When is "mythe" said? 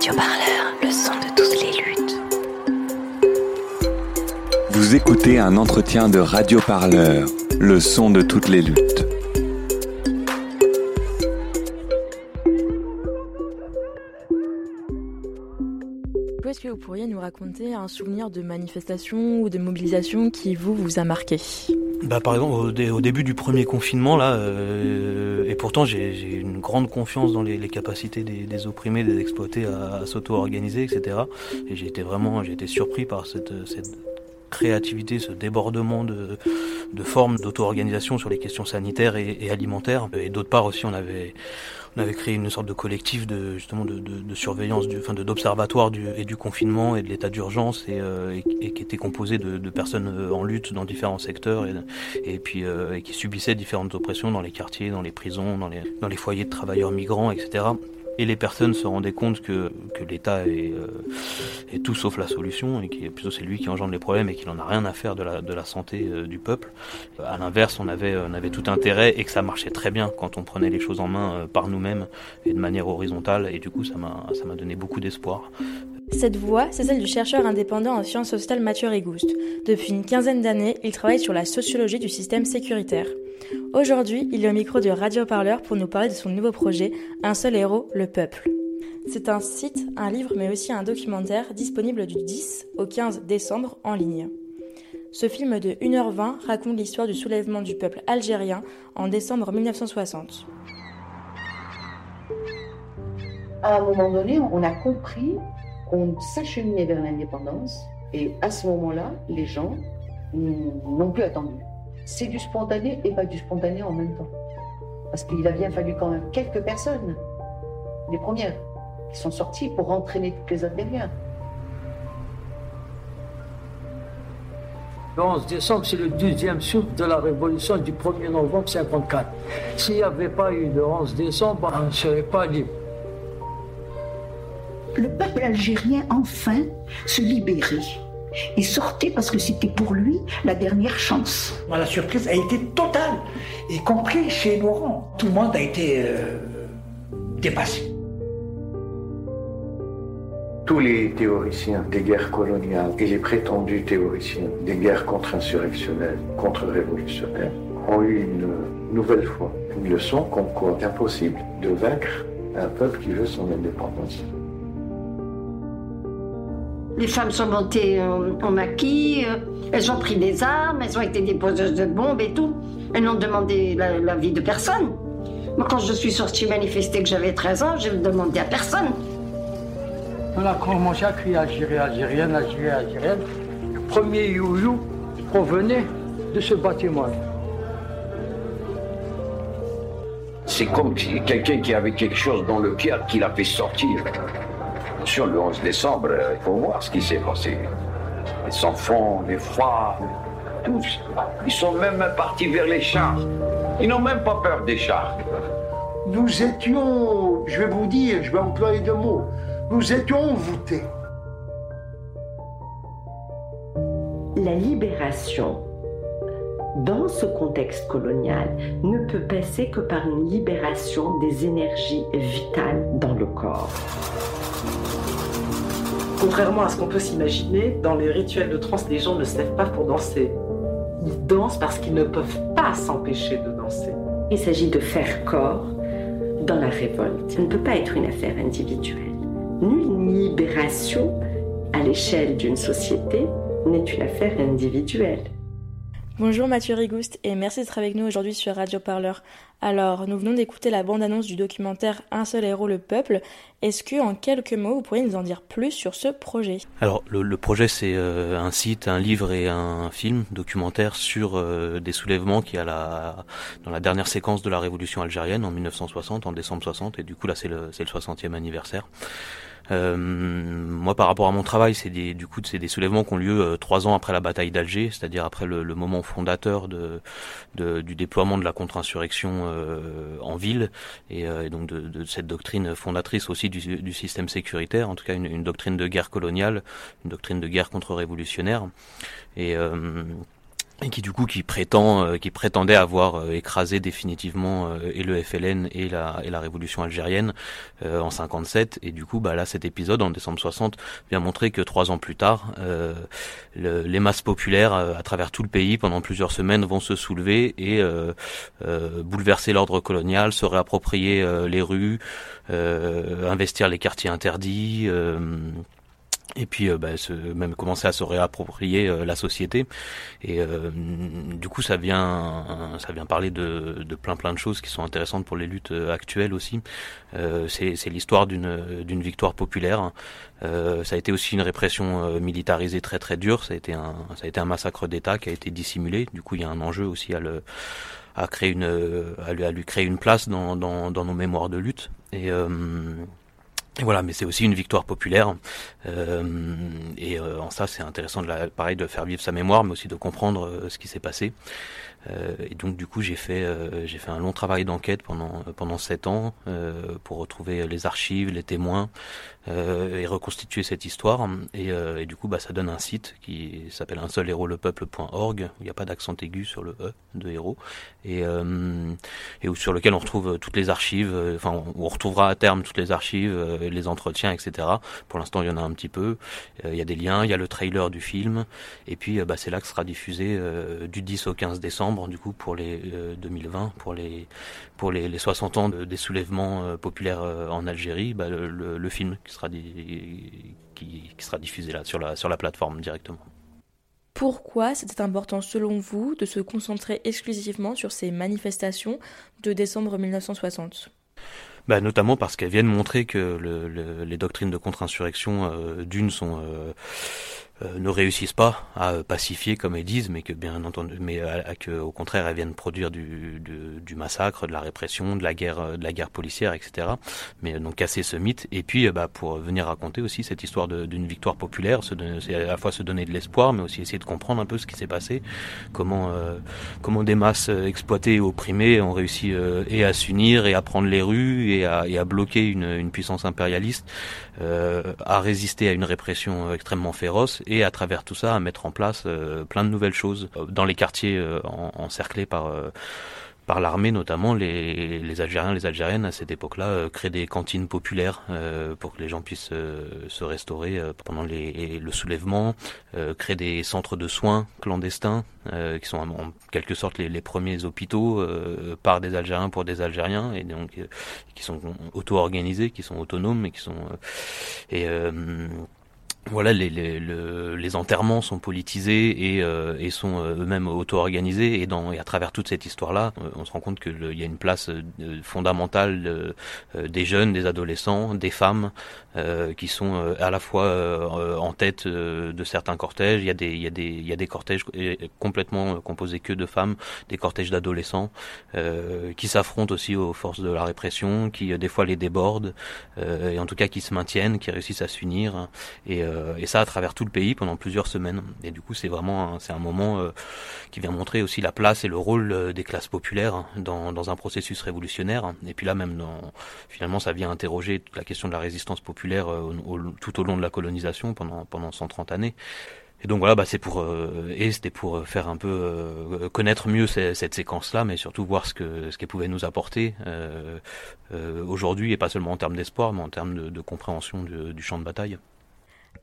418.16-418.46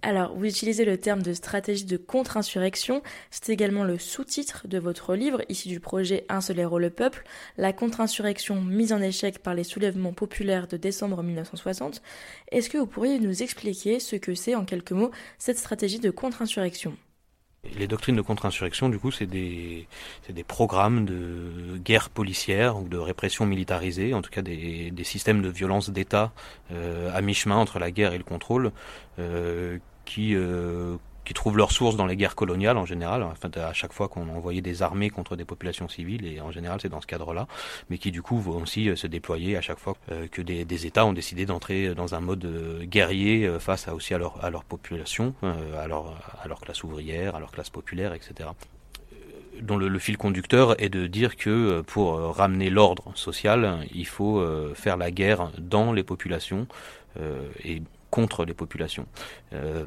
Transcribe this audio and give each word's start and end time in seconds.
Alors, 0.02 0.36
vous 0.36 0.46
utilisez 0.46 0.86
le 0.86 0.98
terme 0.98 1.22
de 1.22 1.34
stratégie 1.34 1.86
de 1.86 1.98
contre-insurrection. 1.98 3.02
C'est 3.32 3.52
également 3.52 3.84
le 3.84 3.98
sous-titre 3.98 4.68
de 4.68 4.78
votre 4.78 5.16
livre, 5.16 5.42
issu 5.50 5.68
du 5.68 5.80
projet 5.80 6.26
Un 6.30 6.42
seul 6.42 6.60
héros 6.60 6.80
le 6.80 6.90
peuple, 6.90 7.24
la 7.58 7.74
contre-insurrection 7.74 8.62
mise 8.62 8.94
en 8.94 9.02
échec 9.02 9.40
par 9.40 9.56
les 9.56 9.64
soulèvements 9.64 10.14
populaires 10.14 10.68
de 10.68 10.78
décembre 10.78 11.24
1960. 11.24 12.02
Est-ce 12.52 12.70
que 12.70 12.78
vous 12.78 12.88
pourriez 12.88 13.20
nous 13.20 13.42
expliquer 13.42 14.00
ce 14.00 14.16
que 14.16 14.36
c'est, 14.36 14.56
en 14.56 14.66
quelques 14.66 14.92
mots, 14.92 15.12
cette 15.40 15.58
stratégie 15.58 16.00
de 16.00 16.12
contre-insurrection? 16.12 16.96
Les 17.78 17.88
doctrines 17.88 18.16
de 18.16 18.22
contre-insurrection, 18.22 18.90
du 18.90 19.00
coup, 19.00 19.12
c'est 19.12 19.26
des, 19.26 19.88
programmes 20.48 21.06
de 21.06 21.78
guerre 21.84 22.10
policière 22.10 22.78
ou 22.78 22.88
de 22.88 22.98
répression 22.98 23.46
militarisée, 23.46 24.14
en 24.14 24.22
tout 24.22 24.30
cas 24.30 24.42
des, 24.42 24.92
des 24.92 25.04
systèmes 25.04 25.42
de 25.42 25.50
violence 25.50 25.90
d'État 25.90 26.32
euh, 26.72 27.12
à 27.14 27.22
mi-chemin 27.22 27.56
entre 27.56 27.80
la 27.80 27.92
guerre 27.92 28.14
et 28.14 28.18
le 28.18 28.24
contrôle, 28.24 28.72
euh, 29.20 29.78
qui, 30.06 30.36
euh, 30.36 30.96
qui 31.28 31.34
trouvent 31.34 31.58
leur 31.58 31.74
source 31.74 31.98
dans 31.98 32.06
les 32.06 32.16
guerres 32.16 32.36
coloniales 32.36 32.78
en 32.78 32.86
général, 32.86 33.22
enfin, 33.22 33.50
à 33.56 33.74
chaque 33.74 33.92
fois 33.92 34.08
qu'on 34.08 34.30
envoyait 34.30 34.62
des 34.62 34.82
armées 34.82 35.10
contre 35.10 35.36
des 35.36 35.44
populations 35.44 35.90
civiles, 35.90 36.26
et 36.26 36.40
en 36.40 36.52
général 36.52 36.80
c'est 36.82 36.88
dans 36.88 37.02
ce 37.02 37.08
cadre-là, 37.08 37.48
mais 37.90 37.98
qui 37.98 38.12
du 38.12 38.22
coup 38.22 38.40
vont 38.40 38.62
aussi 38.62 38.88
euh, 38.88 38.96
se 38.96 39.08
déployer 39.08 39.58
à 39.58 39.62
chaque 39.62 39.78
fois 39.78 39.98
euh, 40.10 40.28
que 40.30 40.42
des, 40.42 40.86
États 40.86 41.06
ont 41.06 41.12
décidé 41.12 41.46
d'entrer 41.46 41.94
dans 41.96 42.16
un 42.16 42.22
mode 42.22 42.46
euh, 42.46 42.86
guerrier 42.86 43.50
face 43.60 43.90
aussi 43.90 44.14
à 44.14 44.18
leur, 44.18 44.64
population, 44.64 45.34
à, 45.44 45.86
leur, 45.88 46.62
classe 46.62 46.86
ouvrière, 46.86 47.36
à 47.36 47.42
leur 47.42 47.52
classe 47.52 47.70
populaire, 47.70 48.14
etc 48.14 48.50
dont 49.62 49.76
le, 49.76 50.00
fil 50.00 50.18
conducteur 50.18 50.82
est 50.82 50.90
de 50.90 51.08
dire 51.08 51.36
que 51.36 51.82
pour 51.82 52.14
ramener 52.36 52.70
l'ordre 52.70 53.12
social, 53.16 53.80
il 53.92 54.06
faut 54.06 54.46
faire 54.76 54.98
la 54.98 55.10
guerre 55.10 55.50
dans 55.58 55.94
les 55.94 56.04
populations 56.04 56.68
et 57.64 57.82
contre 58.10 58.46
les 58.46 58.54
populations. 58.54 59.06
Euh, 59.54 59.86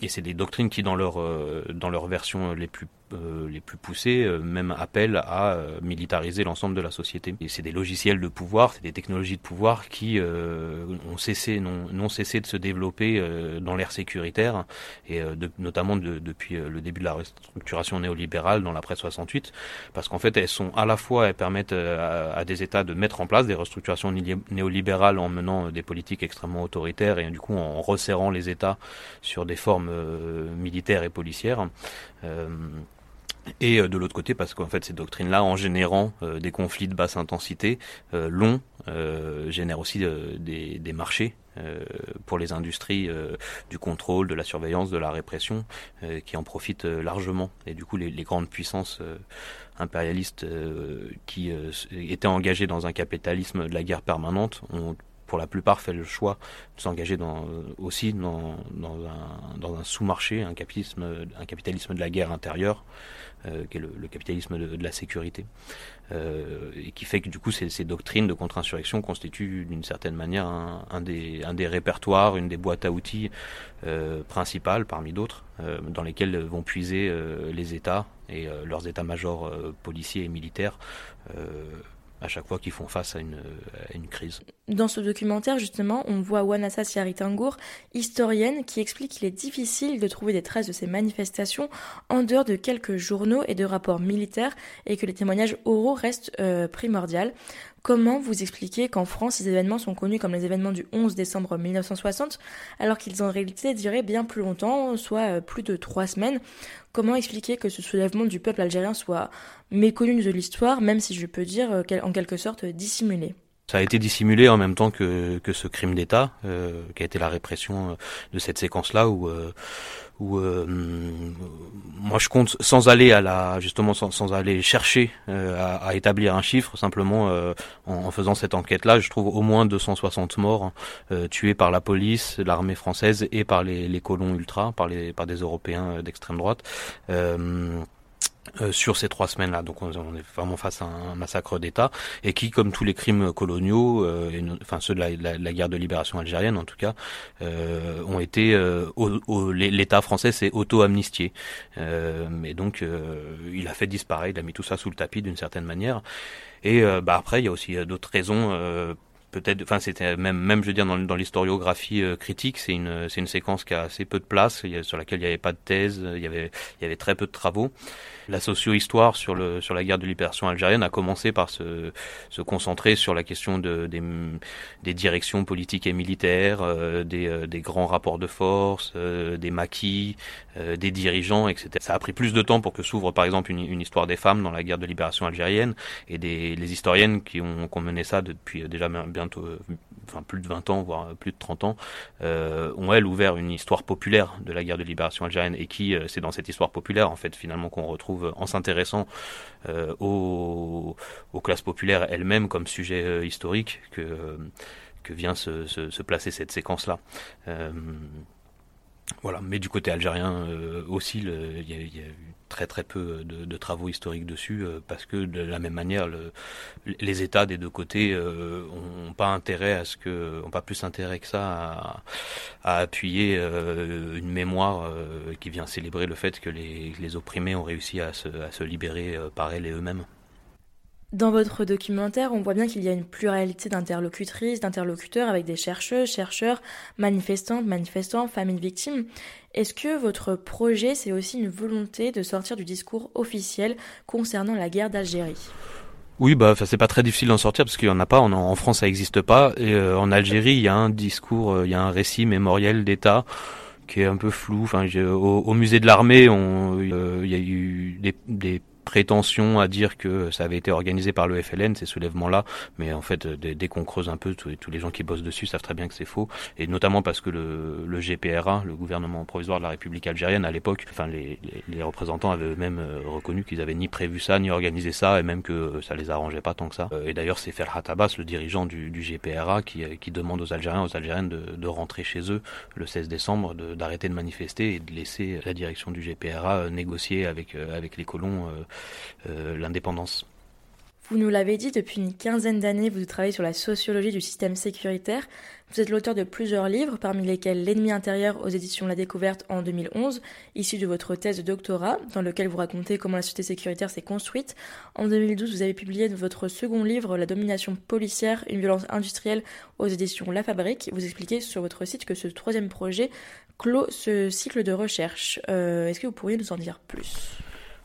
et 0.00 0.08
c'est 0.08 0.22
des 0.22 0.34
doctrines 0.34 0.70
qui, 0.70 0.82
dans 0.82 0.94
leur, 0.94 1.20
euh, 1.20 1.64
dans 1.72 1.90
leur 1.90 2.06
version 2.06 2.54
les 2.54 2.66
plus 2.66 2.86
euh, 3.12 3.50
les 3.50 3.60
plus 3.60 3.76
poussés 3.76 4.24
euh, 4.24 4.38
même 4.38 4.74
appellent 4.76 5.18
à 5.26 5.52
euh, 5.52 5.78
militariser 5.82 6.42
l'ensemble 6.42 6.74
de 6.74 6.80
la 6.80 6.90
société. 6.90 7.34
Et 7.42 7.48
c'est 7.48 7.60
des 7.60 7.70
logiciels 7.70 8.18
de 8.18 8.28
pouvoir, 8.28 8.72
c'est 8.72 8.82
des 8.82 8.92
technologies 8.92 9.36
de 9.36 9.42
pouvoir 9.42 9.88
qui 9.90 10.18
ont 10.20 11.18
cessé, 11.18 11.60
non, 11.60 12.08
cessé 12.08 12.40
de 12.40 12.46
se 12.46 12.56
développer 12.56 13.22
dans 13.60 13.76
l'ère 13.76 13.92
sécuritaire 13.92 14.64
et 15.08 15.22
notamment 15.58 15.96
depuis 15.96 16.56
le 16.56 16.80
début 16.80 17.00
de 17.00 17.04
la 17.04 17.12
restructuration 17.12 18.00
néolibérale 18.00 18.62
dans 18.62 18.72
l'après 18.72 18.96
68, 18.96 19.52
parce 19.92 20.08
qu'en 20.08 20.18
fait 20.18 20.36
elles 20.36 20.48
sont 20.48 20.70
à 20.76 20.86
la 20.86 20.96
fois 20.96 21.28
elles 21.28 21.34
permettent 21.34 21.72
à, 21.72 22.44
des 22.44 22.62
États 22.62 22.84
de 22.84 22.94
mettre 22.94 23.20
en 23.20 23.26
place 23.26 23.46
des 23.46 23.54
restructurations 23.54 24.12
néolibérales 24.50 25.18
en 25.18 25.28
menant 25.28 25.70
des 25.70 25.82
politiques 25.82 26.22
extrêmement 26.22 26.62
autoritaires 26.62 27.18
et 27.18 27.30
du 27.30 27.38
coup 27.38 27.56
en 27.56 27.80
resserrant 27.82 28.30
les 28.30 28.48
États 28.48 28.78
sur 29.22 29.46
des 29.46 29.56
formes 29.56 29.90
militaires 30.56 31.02
et 31.02 31.10
policières. 31.10 31.68
Et 33.60 33.80
euh, 33.80 33.88
de 33.88 33.98
l'autre 33.98 34.14
côté, 34.14 34.34
parce 34.34 34.54
qu'en 34.54 34.66
fait, 34.66 34.84
ces 34.84 34.92
doctrines-là, 34.92 35.42
en 35.42 35.56
générant 35.56 36.12
euh, 36.22 36.40
des 36.40 36.50
conflits 36.50 36.88
de 36.88 36.94
basse 36.94 37.16
intensité 37.16 37.78
euh, 38.12 38.28
longs, 38.28 38.60
génèrent 39.48 39.78
aussi 39.78 40.04
des, 40.38 40.92
marchés 40.92 41.34
pour 42.26 42.38
les 42.38 42.52
industries 42.52 43.08
du 43.70 43.78
contrôle, 43.78 44.28
de 44.28 44.34
la 44.34 44.44
surveillance, 44.44 44.90
de 44.90 44.98
la 44.98 45.10
répression, 45.10 45.64
qui 46.26 46.36
en 46.36 46.42
profitent 46.42 46.84
largement. 46.84 47.50
Et 47.66 47.72
du 47.72 47.86
coup, 47.86 47.96
les 47.96 48.10
grandes 48.24 48.50
puissances 48.50 49.00
impérialistes 49.78 50.44
qui 51.24 51.50
étaient 51.90 52.28
engagées 52.28 52.66
dans 52.66 52.86
un 52.86 52.92
capitalisme 52.92 53.68
de 53.68 53.72
la 53.72 53.82
guerre 53.82 54.02
permanente 54.02 54.60
ont 54.70 54.96
pour 55.34 55.40
la 55.40 55.48
plupart 55.48 55.80
fait 55.80 55.92
le 55.92 56.04
choix 56.04 56.38
de 56.76 56.80
s'engager 56.80 57.16
dans, 57.16 57.44
aussi 57.76 58.12
dans, 58.12 58.56
un, 58.84 59.82
sous-marché, 59.82 60.44
un 60.44 60.54
capitalisme, 60.54 61.26
un 61.36 61.44
capitalisme 61.44 61.92
de 61.92 61.98
la 61.98 62.08
guerre 62.08 62.30
intérieure, 62.30 62.84
euh, 63.46 63.64
qui 63.68 63.78
est 63.78 63.80
le, 63.80 64.06
capitalisme 64.06 64.56
de, 64.56 64.80
la 64.80 64.92
sécurité, 64.92 65.44
euh, 66.12 66.70
et 66.76 66.92
qui 66.92 67.04
fait 67.04 67.20
que 67.20 67.28
du 67.28 67.40
coup 67.40 67.50
ces, 67.50 67.84
doctrines 67.84 68.28
de 68.28 68.32
contre-insurrection 68.32 69.02
constituent 69.02 69.64
d'une 69.64 69.82
certaine 69.82 70.14
manière 70.14 70.46
un, 70.46 71.00
des, 71.00 71.66
répertoires, 71.66 72.36
une 72.36 72.46
des 72.46 72.56
boîtes 72.56 72.84
à 72.84 72.92
outils 72.92 73.32
euh, 73.84 74.22
principales 74.22 74.86
parmi 74.86 75.12
d'autres, 75.12 75.42
dans 75.88 76.04
lesquelles 76.04 76.36
vont 76.38 76.62
puiser 76.62 77.12
les 77.52 77.74
États 77.74 78.06
et 78.28 78.46
leurs 78.64 78.86
états-majors 78.86 79.52
policiers 79.82 80.22
et 80.22 80.28
militaires 80.28 80.78
à 82.20 82.28
chaque 82.28 82.46
fois 82.46 82.58
qu'ils 82.58 82.72
font 82.72 82.88
face 82.88 83.16
à 83.16 83.20
une, 83.20 83.36
crise. 84.10 84.40
Dans 84.68 84.88
ce 84.88 85.00
documentaire, 85.00 85.58
justement, 85.58 86.04
on 86.06 86.20
voit 86.20 86.42
Wanassa 86.42 86.84
Siaritangour, 86.84 87.56
historienne, 87.92 88.64
qui 88.64 88.80
explique 88.80 89.12
qu'il 89.12 89.26
est 89.26 89.30
difficile 89.30 90.00
de 90.00 90.08
trouver 90.08 90.32
des 90.32 90.42
traces 90.42 90.66
de 90.66 90.72
ces 90.72 90.86
manifestations 90.86 91.68
en 92.08 92.22
dehors 92.22 92.44
de 92.44 92.56
quelques 92.56 92.96
journaux 92.96 93.42
et 93.46 93.54
de 93.54 93.64
rapports 93.64 94.00
militaires 94.00 94.54
et 94.86 94.96
que 94.96 95.06
les 95.06 95.14
témoignages 95.14 95.56
oraux 95.64 95.94
restent 95.94 96.32
euh, 96.40 96.68
primordiaux. 96.68 97.04
Comment 97.84 98.18
vous 98.18 98.40
expliquez 98.40 98.88
qu'en 98.88 99.04
France, 99.04 99.34
ces 99.34 99.48
événements 99.50 99.76
sont 99.76 99.94
connus 99.94 100.18
comme 100.18 100.32
les 100.32 100.46
événements 100.46 100.72
du 100.72 100.86
11 100.94 101.14
décembre 101.14 101.58
1960, 101.58 102.38
alors 102.78 102.96
qu'ils 102.96 103.22
en 103.22 103.30
réalité 103.30 103.74
duraient 103.74 104.02
bien 104.02 104.24
plus 104.24 104.40
longtemps, 104.40 104.96
soit 104.96 105.36
euh, 105.36 105.40
plus 105.42 105.62
de 105.62 105.76
trois 105.76 106.06
semaines? 106.06 106.40
Comment 106.92 107.14
expliquer 107.14 107.58
que 107.58 107.68
ce 107.68 107.82
soulèvement 107.82 108.24
du 108.24 108.40
peuple 108.40 108.62
algérien 108.62 108.94
soit 108.94 109.28
méconnu 109.70 110.22
de 110.22 110.30
l'histoire, 110.30 110.80
même 110.80 110.98
si 110.98 111.12
je 111.12 111.26
peux 111.26 111.44
dire 111.44 111.70
euh, 111.72 112.00
en 112.02 112.10
quelque 112.10 112.38
sorte 112.38 112.64
dissimulé? 112.64 113.34
Ça 113.66 113.78
a 113.78 113.80
été 113.80 113.98
dissimulé 113.98 114.48
en 114.48 114.56
même 114.58 114.74
temps 114.74 114.90
que, 114.90 115.38
que 115.38 115.52
ce 115.52 115.68
crime 115.68 115.94
d'État, 115.94 116.32
euh, 116.44 116.82
qui 116.94 117.02
a 117.02 117.06
été 117.06 117.18
la 117.18 117.28
répression 117.28 117.90
euh, 117.90 117.94
de 118.34 118.38
cette 118.38 118.58
séquence-là, 118.58 119.08
où, 119.08 119.26
euh, 119.26 119.54
où 120.20 120.38
euh, 120.38 120.66
moi 121.98 122.18
je 122.18 122.28
compte 122.28 122.56
sans 122.60 122.90
aller 122.90 123.12
à 123.12 123.22
la 123.22 123.58
justement 123.60 123.94
sans, 123.94 124.10
sans 124.10 124.34
aller 124.34 124.60
chercher 124.60 125.10
à, 125.28 125.76
à, 125.76 125.94
établir 125.94 126.36
un 126.36 126.42
chiffre, 126.42 126.76
simplement 126.76 127.26
en, 127.86 127.92
en, 127.92 128.10
faisant 128.10 128.34
cette 128.34 128.54
enquête-là, 128.54 129.00
je 129.00 129.10
trouve 129.10 129.34
au 129.34 129.42
moins 129.42 129.66
260 129.66 130.38
morts 130.38 130.72
tués 131.30 131.54
par 131.54 131.72
la 131.72 131.80
police, 131.80 132.38
l'armée 132.38 132.76
française 132.76 133.26
et 133.32 133.44
par 133.44 133.64
les, 133.64 133.88
les 133.88 134.00
colons 134.00 134.34
ultras, 134.34 134.70
par 134.72 134.86
les 134.86 135.12
par 135.12 135.26
des 135.26 135.36
Européens 135.36 136.00
d'extrême 136.02 136.36
droite. 136.36 136.62
Euh, 138.60 138.72
sur 138.72 138.96
ces 138.98 139.08
trois 139.08 139.26
semaines-là. 139.26 139.62
Donc 139.62 139.80
on, 139.80 139.90
est 139.90 140.24
vraiment 140.36 140.58
face 140.58 140.82
à 140.82 140.84
un 140.84 141.14
massacre 141.14 141.58
d'État 141.58 141.90
et 142.22 142.34
qui, 142.34 142.50
comme 142.50 142.72
tous 142.72 142.84
les 142.84 142.92
crimes 142.92 143.32
coloniaux, 143.32 144.04
euh, 144.04 144.30
enfin 144.60 144.80
ceux 144.80 144.94
de 144.94 145.00
la, 145.00 145.52
guerre 145.52 145.70
de 145.70 145.78
libération 145.78 146.18
algérienne 146.18 146.58
en 146.58 146.64
tout 146.64 146.76
cas, 146.76 146.94
euh, 147.40 148.02
ont 148.04 148.20
été 148.20 148.52
euh, 148.54 148.90
l'État 149.54 150.02
français 150.02 150.30
s'est 150.30 150.50
auto-amnistié. 150.52 151.32
mais 151.78 152.52
donc 152.52 152.84
il 153.52 153.66
a 153.66 153.72
fait 153.72 153.86
disparaître, 153.86 154.36
il 154.36 154.40
a 154.40 154.42
mis 154.42 154.52
tout 154.52 154.62
ça 154.62 154.76
sous 154.76 154.90
le 154.90 154.96
tapis 154.96 155.22
d'une 155.22 155.36
certaine 155.38 155.64
manière. 155.64 156.02
Et 156.64 156.82
bah 157.02 157.16
après 157.16 157.40
il 157.40 157.46
y 157.46 157.48
a 157.48 157.52
aussi 157.52 157.74
d'autres 157.86 158.10
raisons 158.10 158.52
peut-être, 159.34 159.62
enfin 159.62 159.80
c'était 159.80 160.16
même 160.16 160.38
même 160.38 160.62
je 160.62 160.68
veux 160.68 160.72
dire 160.72 160.86
dans, 160.86 161.16
l'historiographie 161.16 162.02
euh, 162.02 162.16
critique, 162.16 162.58
c'est 162.58 162.72
une 162.72 163.08
c'est 163.08 163.20
une 163.20 163.26
séquence 163.26 163.64
qui 163.64 163.74
a 163.74 163.82
assez 163.82 164.04
peu 164.04 164.18
de 164.20 164.24
place, 164.24 164.64
sur 164.82 164.96
laquelle 164.96 165.18
il 165.18 165.22
n'y 165.22 165.28
avait 165.28 165.38
pas 165.38 165.52
de 165.52 165.58
thèse, 165.62 166.00
il 166.14 166.22
y 166.22 166.26
avait 166.26 166.50
il 166.80 166.82
y 166.82 166.86
avait 166.86 166.96
très 166.96 167.14
peu 167.14 167.26
de 167.26 167.32
travaux. 167.32 167.72
La 168.28 168.40
socio-histoire 168.40 169.16
sur 169.16 169.34
le 169.34 169.60
sur 169.60 169.74
la 169.74 169.84
guerre 169.84 169.98
de 169.98 170.06
libération 170.06 170.48
algérienne 170.48 170.82
a 170.82 170.90
commencé 170.90 171.32
par 171.32 171.50
se 171.50 171.92
se 172.30 172.42
concentrer 172.42 172.96
sur 172.96 173.14
la 173.14 173.22
question 173.22 173.58
de 173.58 173.86
des, 173.86 174.02
des 174.82 174.94
directions 174.94 175.44
politiques 175.44 175.86
et 175.86 175.92
militaires, 175.92 176.62
euh, 176.62 177.04
des 177.04 177.26
euh, 177.26 177.46
des 177.46 177.60
grands 177.60 177.86
rapports 177.86 178.18
de 178.18 178.26
force, 178.26 178.94
des 178.94 179.50
maquis, 179.50 180.16
des 180.56 180.90
dirigeants, 180.90 181.48
etc. 181.48 181.70
Ça 181.80 181.94
a 181.94 181.98
pris 181.98 182.12
plus 182.12 182.32
de 182.32 182.42
temps 182.42 182.60
pour 182.60 182.72
que 182.72 182.82
s'ouvre 182.82 183.10
par 183.10 183.24
exemple 183.24 183.50
une, 183.50 183.60
une 183.60 183.80
histoire 183.80 184.06
des 184.06 184.16
femmes 184.16 184.42
dans 184.42 184.50
la 184.50 184.62
guerre 184.62 184.78
de 184.78 184.86
libération 184.86 185.26
algérienne 185.26 185.74
et 186.08 186.18
des 186.18 186.54
les 186.56 186.72
historiennes 186.72 187.22
qui 187.22 187.40
ont, 187.40 187.68
qui 187.68 187.78
ont 187.78 187.80
mené 187.80 188.04
ça 188.04 188.22
depuis 188.22 188.68
déjà 188.68 188.88
bien 188.88 189.28
euh, 189.38 189.58
enfin 190.08 190.22
plus 190.22 190.40
de 190.40 190.48
20 190.48 190.70
ans, 190.70 190.82
voire 190.82 191.14
plus 191.16 191.32
de 191.32 191.38
30 191.38 191.64
ans, 191.64 191.76
euh, 192.22 192.72
ont 192.76 192.92
elles 192.92 193.06
ouvert 193.06 193.36
une 193.36 193.50
histoire 193.50 193.82
populaire 193.82 194.34
de 194.44 194.52
la 194.52 194.62
guerre 194.62 194.76
de 194.76 194.82
libération 194.82 195.24
algérienne 195.24 195.56
et 195.58 195.66
qui, 195.66 195.94
euh, 195.94 196.06
c'est 196.08 196.20
dans 196.20 196.32
cette 196.32 196.48
histoire 196.48 196.70
populaire 196.70 197.10
en 197.10 197.16
fait 197.16 197.34
finalement 197.34 197.70
qu'on 197.70 197.86
retrouve 197.86 198.13
en 198.36 198.46
s'intéressant 198.46 199.06
aux, 199.98 200.96
aux, 201.32 201.40
classes 201.40 201.62
populaires 201.62 202.06
elles-mêmes 202.10 202.48
comme 202.48 202.66
sujet 202.66 203.26
historique 203.26 203.80
que 203.92 204.38
que 205.02 205.12
vient 205.12 205.34
se 205.34 206.02
placer 206.02 206.30
cette 206.30 206.52
séquence-là. 206.52 206.98
Voilà, 209.22 209.40
mais 209.42 209.58
du 209.58 209.68
côté 209.68 209.90
algérien 209.90 210.46
aussi, 210.88 211.18
il 211.18 211.68
y, 211.68 211.74
a 211.74 211.78
eu 211.78 212.14
très 212.54 212.66
très 212.68 212.84
peu 212.84 213.24
de, 213.24 213.56
travaux 213.56 213.88
historiques 213.88 214.26
dessus 214.26 214.64
euh, 214.64 214.80
parce 214.86 215.06
que 215.06 215.16
de 215.16 215.40
la 215.40 215.58
même 215.58 215.72
manière 215.72 216.06
le, 216.06 216.32
les 217.00 217.22
États 217.22 217.46
des 217.46 217.58
deux 217.58 217.70
côtés 217.70 218.12
euh, 218.12 218.64
ont 219.08 219.12
pas 219.12 219.28
intérêt 219.28 219.72
à 219.72 219.84
ce 219.84 219.96
que 219.96 220.40
ont 220.44 220.50
pas 220.50 220.62
plus 220.62 220.84
intérêt 220.84 221.18
que 221.18 221.26
ça 221.26 222.02
à, 222.62 222.78
appuyer 222.78 223.36
euh, 223.38 224.16
une 224.16 224.30
mémoire 224.30 224.90
qui 225.40 225.50
vient 225.50 225.66
célébrer 225.66 226.06
le 226.06 226.14
fait 226.14 226.38
que 226.40 226.50
les, 226.50 227.16
opprimés 227.16 227.54
ont 227.54 227.64
réussi 227.64 228.00
à 228.00 228.12
se, 228.12 228.28
à 228.28 228.50
se 228.50 228.64
libérer 228.64 229.18
par 229.34 229.52
elles 229.52 229.66
et 229.66 229.70
eux-mêmes. 229.70 230.04
Dans 231.14 231.30
votre 231.30 231.64
documentaire, 231.64 232.32
on 232.32 232.40
voit 232.40 232.54
bien 232.54 232.66
qu'il 232.66 232.82
y 232.82 232.88
a 232.88 232.92
une 232.92 233.04
pluralité 233.04 233.68
d'interlocutrices, 233.68 234.58
d'interlocuteurs 234.58 235.28
avec 235.28 235.44
des 235.44 235.54
chercheuses, 235.54 236.10
chercheurs, 236.10 236.60
manifestantes, 236.98 237.64
manifestants, 237.64 238.26
familles 238.26 238.58
victimes. 238.58 239.04
Est-ce 239.54 239.74
que 239.74 239.96
votre 239.96 240.34
projet, 240.34 240.96
c'est 240.96 241.12
aussi 241.12 241.38
une 241.38 241.48
volonté 241.48 242.10
de 242.10 242.24
sortir 242.24 242.56
du 242.56 242.64
discours 242.64 243.12
officiel 243.14 243.76
concernant 244.06 244.56
la 244.56 244.68
guerre 244.68 244.90
d'Algérie? 244.90 245.38
Oui, 246.18 246.34
bah, 246.34 246.56
c'est 246.56 246.76
pas 246.76 246.88
très 246.88 247.04
difficile 247.04 247.28
d'en 247.28 247.38
sortir 247.38 247.64
parce 247.64 247.76
qu'il 247.76 247.86
y 247.86 247.92
en 247.92 248.00
a 248.00 248.06
pas. 248.06 248.18
En, 248.18 248.54
France, 248.56 248.80
ça 248.80 248.86
n'existe 248.86 249.22
pas. 249.22 249.52
Et 249.56 249.72
euh, 249.72 249.96
en 249.96 250.10
Algérie, 250.10 250.54
il 250.54 250.62
y 250.62 250.68
a 250.68 250.74
un 250.74 250.90
discours, 250.90 251.52
euh, 251.52 251.64
il 251.64 251.70
y 251.70 251.74
a 251.74 251.80
un 251.80 251.92
récit 251.92 252.26
mémoriel 252.26 252.82
d'État 252.82 253.24
qui 253.86 254.00
est 254.00 254.06
un 254.06 254.16
peu 254.16 254.30
flou. 254.30 254.64
Enfin, 254.64 254.84
au, 254.96 255.54
musée 255.54 255.78
de 255.78 255.86
l'armée, 255.86 256.26
euh, 256.28 257.20
il 257.22 257.30
y 257.30 257.34
a 257.36 257.38
eu 257.38 258.00
des 258.26 258.60
prétention 258.84 259.60
à 259.60 259.68
dire 259.68 259.96
que 259.96 260.30
ça 260.30 260.44
avait 260.44 260.56
été 260.56 260.70
organisé 260.70 261.12
par 261.12 261.26
le 261.26 261.40
FLN, 261.42 261.74
ces 261.74 261.86
soulèvements-là, 261.86 262.44
mais 262.78 262.92
en 262.92 263.00
fait, 263.00 263.26
dès, 263.26 263.68
qu'on 263.68 263.84
creuse 263.84 264.08
un 264.08 264.16
peu, 264.16 264.34
tous, 264.34 264.70
les 264.70 264.78
gens 264.78 264.90
qui 264.90 265.02
bossent 265.02 265.22
dessus 265.22 265.46
savent 265.46 265.62
très 265.62 265.74
bien 265.74 265.88
que 265.88 265.94
c'est 265.94 266.04
faux, 266.04 266.28
et 266.58 266.66
notamment 266.66 267.02
parce 267.02 267.20
que 267.20 267.30
le, 267.30 268.00
GPRA, 268.00 268.62
le 268.66 268.74
gouvernement 268.74 269.24
provisoire 269.24 269.58
de 269.58 269.64
la 269.64 269.70
République 269.70 270.06
algérienne, 270.06 270.44
à 270.44 270.50
l'époque, 270.50 270.84
enfin, 270.90 271.06
les, 271.06 271.38
représentants 271.82 272.30
avaient 272.30 272.46
eux-mêmes 272.46 272.78
euh, 272.78 273.00
reconnu 273.06 273.44
qu'ils 273.44 273.60
avaient 273.60 273.74
ni 273.74 273.88
prévu 273.88 274.20
ça, 274.20 274.38
ni 274.38 274.50
organisé 274.50 274.92
ça, 274.92 275.18
et 275.18 275.22
même 275.22 275.42
que 275.42 275.80
ça 275.82 275.94
les 275.94 276.10
arrangeait 276.10 276.40
pas 276.40 276.54
tant 276.54 276.68
que 276.68 276.74
ça. 276.74 276.88
Euh, 276.92 277.06
et 277.06 277.14
d'ailleurs, 277.14 277.38
c'est 277.38 277.52
Ferhat 277.52 277.82
Abbas, 277.88 278.14
le 278.18 278.24
dirigeant 278.24 278.66
du, 278.66 278.90
GPRA, 278.90 279.62
qui, 279.62 280.10
demande 280.10 280.40
aux 280.40 280.52
Algériens, 280.52 280.84
aux 280.84 280.96
Algériennes 280.96 281.28
de, 281.28 281.66
rentrer 281.66 282.04
chez 282.04 282.30
eux 282.30 282.40
le 282.76 282.86
16 282.86 283.08
décembre, 283.08 283.54
d'arrêter 283.54 284.08
de, 284.08 284.12
de, 284.12 284.16
manifester 284.16 284.74
et 284.74 284.78
de 284.78 284.92
laisser 284.92 285.40
la 285.44 285.54
direction 285.54 285.90
du 285.90 286.00
GPRA 286.00 286.58
euh, 286.58 286.70
négocier 286.70 287.26
avec, 287.26 287.54
avec 287.54 287.96
les 287.96 288.04
colons 288.04 288.48
euh, 288.48 288.64
l'indépendance. 289.26 290.26
Vous 291.10 291.18
nous 291.18 291.28
l'avez 291.28 291.58
dit, 291.58 291.70
depuis 291.70 292.00
une 292.00 292.14
quinzaine 292.14 292.60
d'années, 292.60 292.88
vous 292.88 293.04
travaillez 293.04 293.30
sur 293.30 293.42
la 293.42 293.52
sociologie 293.52 294.10
du 294.10 294.22
système 294.22 294.56
sécuritaire. 294.56 295.28
Vous 295.70 295.82
êtes 295.82 295.90
l'auteur 295.90 296.14
de 296.14 296.22
plusieurs 296.22 296.66
livres, 296.70 296.96
parmi 296.96 297.26
lesquels 297.26 297.62
L'ennemi 297.62 297.92
intérieur 297.92 298.40
aux 298.42 298.48
éditions 298.48 298.86
La 298.86 298.94
Découverte 298.94 299.44
en 299.50 299.60
2011, 299.60 300.22
issu 300.54 300.78
de 300.78 300.86
votre 300.86 301.14
thèse 301.14 301.36
de 301.36 301.42
doctorat, 301.42 301.98
dans 302.14 302.22
lequel 302.22 302.48
vous 302.48 302.56
racontez 302.56 302.96
comment 302.96 303.16
la 303.16 303.22
société 303.22 303.42
sécuritaire 303.42 303.90
s'est 303.90 304.00
construite. 304.00 304.56
En 304.94 305.06
2012, 305.06 305.52
vous 305.52 305.62
avez 305.62 305.74
publié 305.74 306.08
votre 306.08 306.48
second 306.48 306.84
livre, 306.84 307.18
La 307.18 307.26
domination 307.26 307.76
policière, 307.76 308.42
une 308.48 308.60
violence 308.60 308.86
industrielle, 308.88 309.42
aux 309.78 309.88
éditions 309.88 310.30
La 310.30 310.42
Fabrique. 310.42 310.88
Vous 310.90 311.04
expliquez 311.04 311.42
sur 311.42 311.60
votre 311.60 311.84
site 311.84 312.06
que 312.06 312.14
ce 312.14 312.28
troisième 312.28 312.70
projet 312.70 313.10
clôt 313.58 313.84
ce 313.90 314.30
cycle 314.30 314.62
de 314.62 314.72
recherche. 314.72 315.38
Euh, 315.50 315.88
est-ce 315.88 316.00
que 316.00 316.06
vous 316.06 316.14
pourriez 316.14 316.38
nous 316.38 316.50
en 316.50 316.56
dire 316.56 316.80
plus? 316.80 317.43